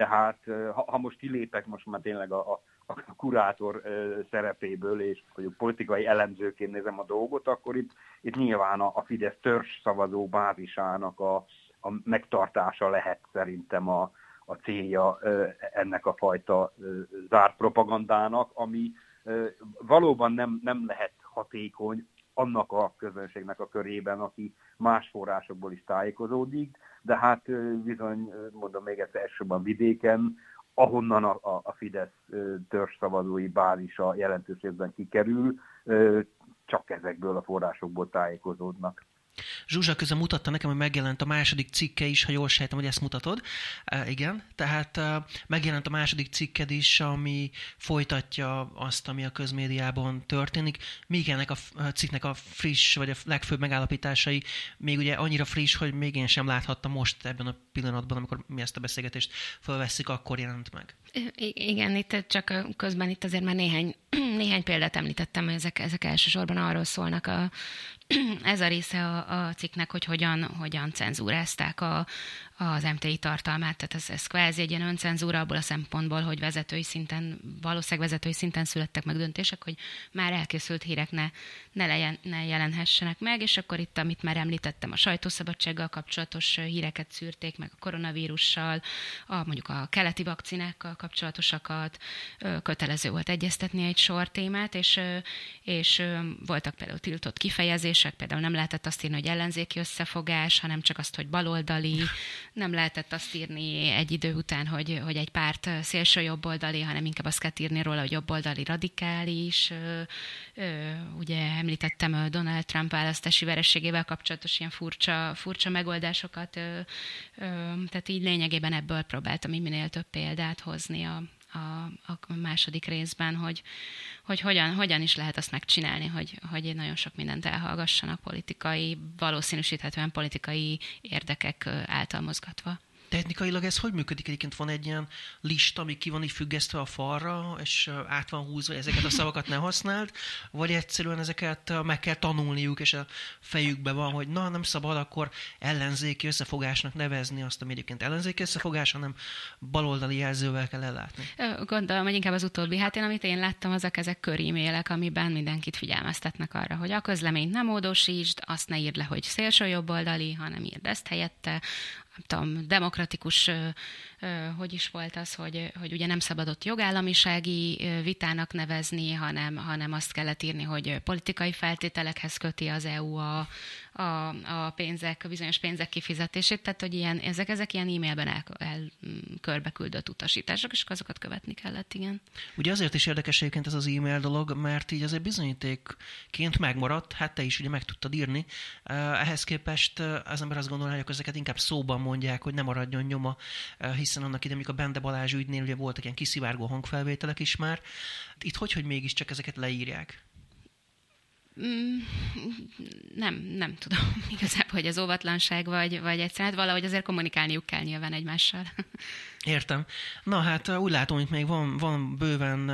[0.00, 0.38] Tehát
[0.74, 3.82] ha, ha most kilépek most már tényleg a, a, a kurátor
[4.30, 7.90] szerepéből, és hogy politikai elemzőként nézem a dolgot, akkor itt,
[8.20, 11.34] itt nyilván a, a Fidesz törzs szavazó bázisának a,
[11.80, 14.10] a megtartása lehet szerintem a,
[14.44, 15.18] a célja
[15.72, 16.72] ennek a fajta
[17.28, 18.92] zárt propagandának, ami
[19.78, 22.08] valóban nem, nem lehet hatékony
[22.40, 27.42] annak a közönségnek a körében, aki más forrásokból is tájékozódik, de hát
[27.82, 30.36] bizony, mondom még egyszer, elsősorban vidéken,
[30.74, 32.28] ahonnan a, a, a Fidesz
[32.68, 35.54] törzszavazói bázisa jelentős részben kikerül,
[36.64, 39.04] csak ezekből a forrásokból tájékozódnak.
[39.66, 43.00] Zsuzsa közben mutatta nekem, hogy megjelent a második cikke is, ha jól sejtem, hogy ezt
[43.00, 43.42] mutatod.
[43.84, 50.26] E, igen, tehát e, megjelent a második cikked is, ami folytatja azt, ami a közmédiában
[50.26, 50.78] történik.
[51.06, 51.56] Még ennek a
[51.94, 54.42] cikknek a friss, vagy a legfőbb megállapításai
[54.76, 58.60] még ugye annyira friss, hogy még én sem láthattam most ebben a pillanatban, amikor mi
[58.60, 60.94] ezt a beszélgetést felveszik, akkor jelent meg.
[61.52, 63.94] Igen, itt csak közben itt azért már néhány,
[64.42, 67.50] néhány példát említettem, hogy ezek, ezek elsősorban arról szólnak a,
[68.42, 72.06] ez a része a, a cikknek, hogy hogyan, hogyan cenzúrázták a,
[72.62, 76.82] az MTI tartalmát, tehát ez, ez kvázi egy ilyen öncenzúra abból a szempontból, hogy vezetői
[76.82, 79.74] szinten, valószínűleg vezetői szinten születtek meg döntések, hogy
[80.12, 81.30] már elkészült hírek ne,
[81.72, 87.12] ne, lejen, ne jelenhessenek meg, és akkor itt, amit már említettem, a sajtószabadsággal kapcsolatos híreket
[87.12, 88.82] szűrték meg a koronavírussal,
[89.26, 91.98] a, mondjuk a keleti vakcinákkal kapcsolatosakat,
[92.62, 95.00] kötelező volt egyeztetni egy sor témát, és,
[95.62, 96.02] és
[96.46, 101.16] voltak például tiltott kifejezések, például nem lehetett azt írni, hogy ellenzéki összefogás, hanem csak azt,
[101.16, 102.02] hogy baloldali,
[102.52, 107.26] nem lehetett azt írni egy idő után, hogy, hogy egy párt szélső jobboldali, hanem inkább
[107.26, 109.72] azt kell írni róla, hogy jobboldali radikális.
[111.18, 116.50] Ugye említettem Donald Trump választási verességével kapcsolatos ilyen furcsa, furcsa megoldásokat,
[117.88, 121.22] tehát így lényegében ebből próbáltam minél több példát hozni a,
[121.52, 121.58] a,
[122.06, 123.62] a második részben, hogy,
[124.24, 130.10] hogy hogyan, hogyan is lehet azt megcsinálni, hogy, hogy nagyon sok mindent elhallgassanak politikai, valószínűsíthetően
[130.10, 132.78] politikai érdekek által mozgatva.
[133.10, 134.26] Technikailag ez hogy működik?
[134.26, 135.08] Egyébként van egy ilyen
[135.40, 139.48] lista, ami ki van így függesztve a falra, és át van húzva, ezeket a szavakat
[139.48, 140.12] ne használt,
[140.50, 143.06] vagy egyszerűen ezeket meg kell tanulniuk, és a
[143.40, 148.92] fejükbe van, hogy na, nem szabad akkor ellenzéki összefogásnak nevezni azt, ami egyébként ellenzéki összefogás,
[148.92, 149.14] hanem
[149.70, 151.24] baloldali jelzővel kell ellátni.
[151.64, 152.78] Gondolom, hogy inkább az utóbbi.
[152.78, 157.52] Hát én, amit én láttam, azok ezek körímélek, amiben mindenkit figyelmeztetnek arra, hogy a közleményt
[157.52, 161.62] nem módosítsd, azt ne írd le, hogy szélső jobboldali, hanem írd ezt helyette,
[162.16, 163.50] nem tudom, demokratikus,
[164.56, 170.12] hogy is volt az, hogy, hogy ugye nem szabadott jogállamisági vitának nevezni, hanem, hanem azt
[170.12, 173.48] kellett írni, hogy politikai feltételekhez köti az EU a,
[173.92, 174.28] a,
[174.64, 178.90] a pénzek, a bizonyos pénzek kifizetését, tehát hogy ilyen, ezek, ezek ilyen e-mailben el, el
[179.40, 182.20] körbe küldött utasítások, és azokat követni kellett, igen.
[182.56, 187.34] Ugye azért is érdekes egyébként ez az e-mail dolog, mert így azért bizonyítékként megmaradt, hát
[187.34, 188.46] te is ugye meg tudtad írni.
[188.84, 193.36] Ehhez képest az ember azt gondolja, hogy ezeket inkább szóban mondják, hogy nem maradjon nyoma,
[193.96, 197.80] hiszen annak ide, amikor a Bende Balázs ügynél ugye voltak ilyen kiszivárgó hangfelvételek is már.
[198.40, 200.24] Itt hogy, hogy mégiscsak ezeket leírják?
[201.62, 201.96] Mm,
[203.14, 203.98] nem, nem tudom
[204.36, 208.62] igazából, hogy az óvatlanság, vagy, vagy egyszerűen hát valahogy azért kommunikálniuk kell nyilván egymással.
[209.44, 209.86] Értem.
[210.24, 212.70] Na hát úgy látom, hogy még van, van bőven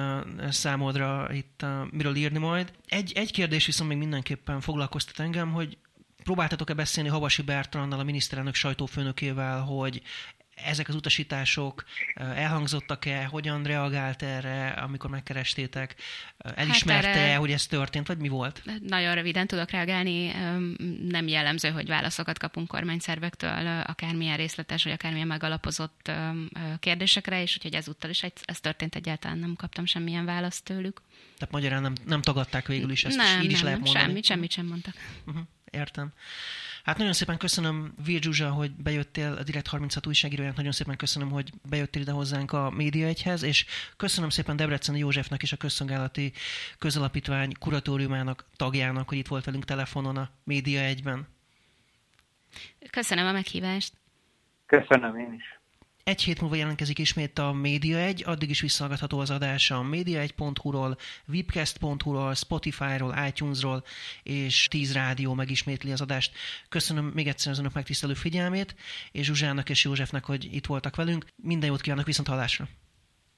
[0.51, 2.73] számodra itt miről írni majd.
[2.87, 5.79] Egy, egy kérdés viszont még mindenképpen foglalkoztat engem, hogy
[6.27, 10.03] próbáltatok-e beszélni Havasi Bertrannal, a miniszterelnök sajtófőnökével, hogy
[10.65, 11.85] ezek az utasítások
[12.15, 15.95] elhangzottak-e, hogyan reagált erre, amikor megkerestétek,
[16.39, 18.63] elismerte hát erre, hogy ez történt, vagy mi volt?
[18.81, 20.33] Nagyon röviden tudok reagálni,
[21.09, 26.11] nem jellemző, hogy válaszokat kapunk kormányszervektől, akármilyen részletes, vagy akármilyen megalapozott
[26.79, 31.03] kérdésekre, és úgyhogy ezúttal is ez történt, egyáltalán nem kaptam semmilyen választ tőlük.
[31.39, 34.05] Tehát magyarán nem, nem tagadták végül is ezt, nem, így nem, is lehet mondani?
[34.05, 34.95] Semmit, semmit sem mondtak.
[35.27, 35.43] Uh-huh.
[35.71, 36.13] Értem.
[36.87, 41.31] Hát nagyon szépen köszönöm, Vir Zsuzsa, hogy bejöttél a Direkt 36 újságírójának, nagyon szépen köszönöm,
[41.31, 43.67] hogy bejöttél ide hozzánk a Média Egyhez, és
[43.97, 46.33] köszönöm szépen Debreceni Józsefnek és a Közszolgálati
[46.79, 51.29] Közalapítvány kuratóriumának tagjának, hogy itt volt velünk telefonon a Média Egyben.
[52.91, 53.93] Köszönöm a meghívást.
[54.67, 55.56] Köszönöm én is.
[56.07, 60.99] Egy hét múlva jelentkezik ismét a Média 1, addig is visszahallgatható az adása a média1.hu-ról,
[61.29, 63.85] webcast.hu-ról, Spotify-ról, iTunes-ról,
[64.23, 66.33] és 10 rádió megismétli az adást.
[66.69, 68.75] Köszönöm még egyszer az önök megtisztelő figyelmét,
[69.13, 71.27] és Zsuzsának és Józsefnek, hogy itt voltak velünk.
[71.37, 72.69] Minden jót kívánok, viszont hallásra!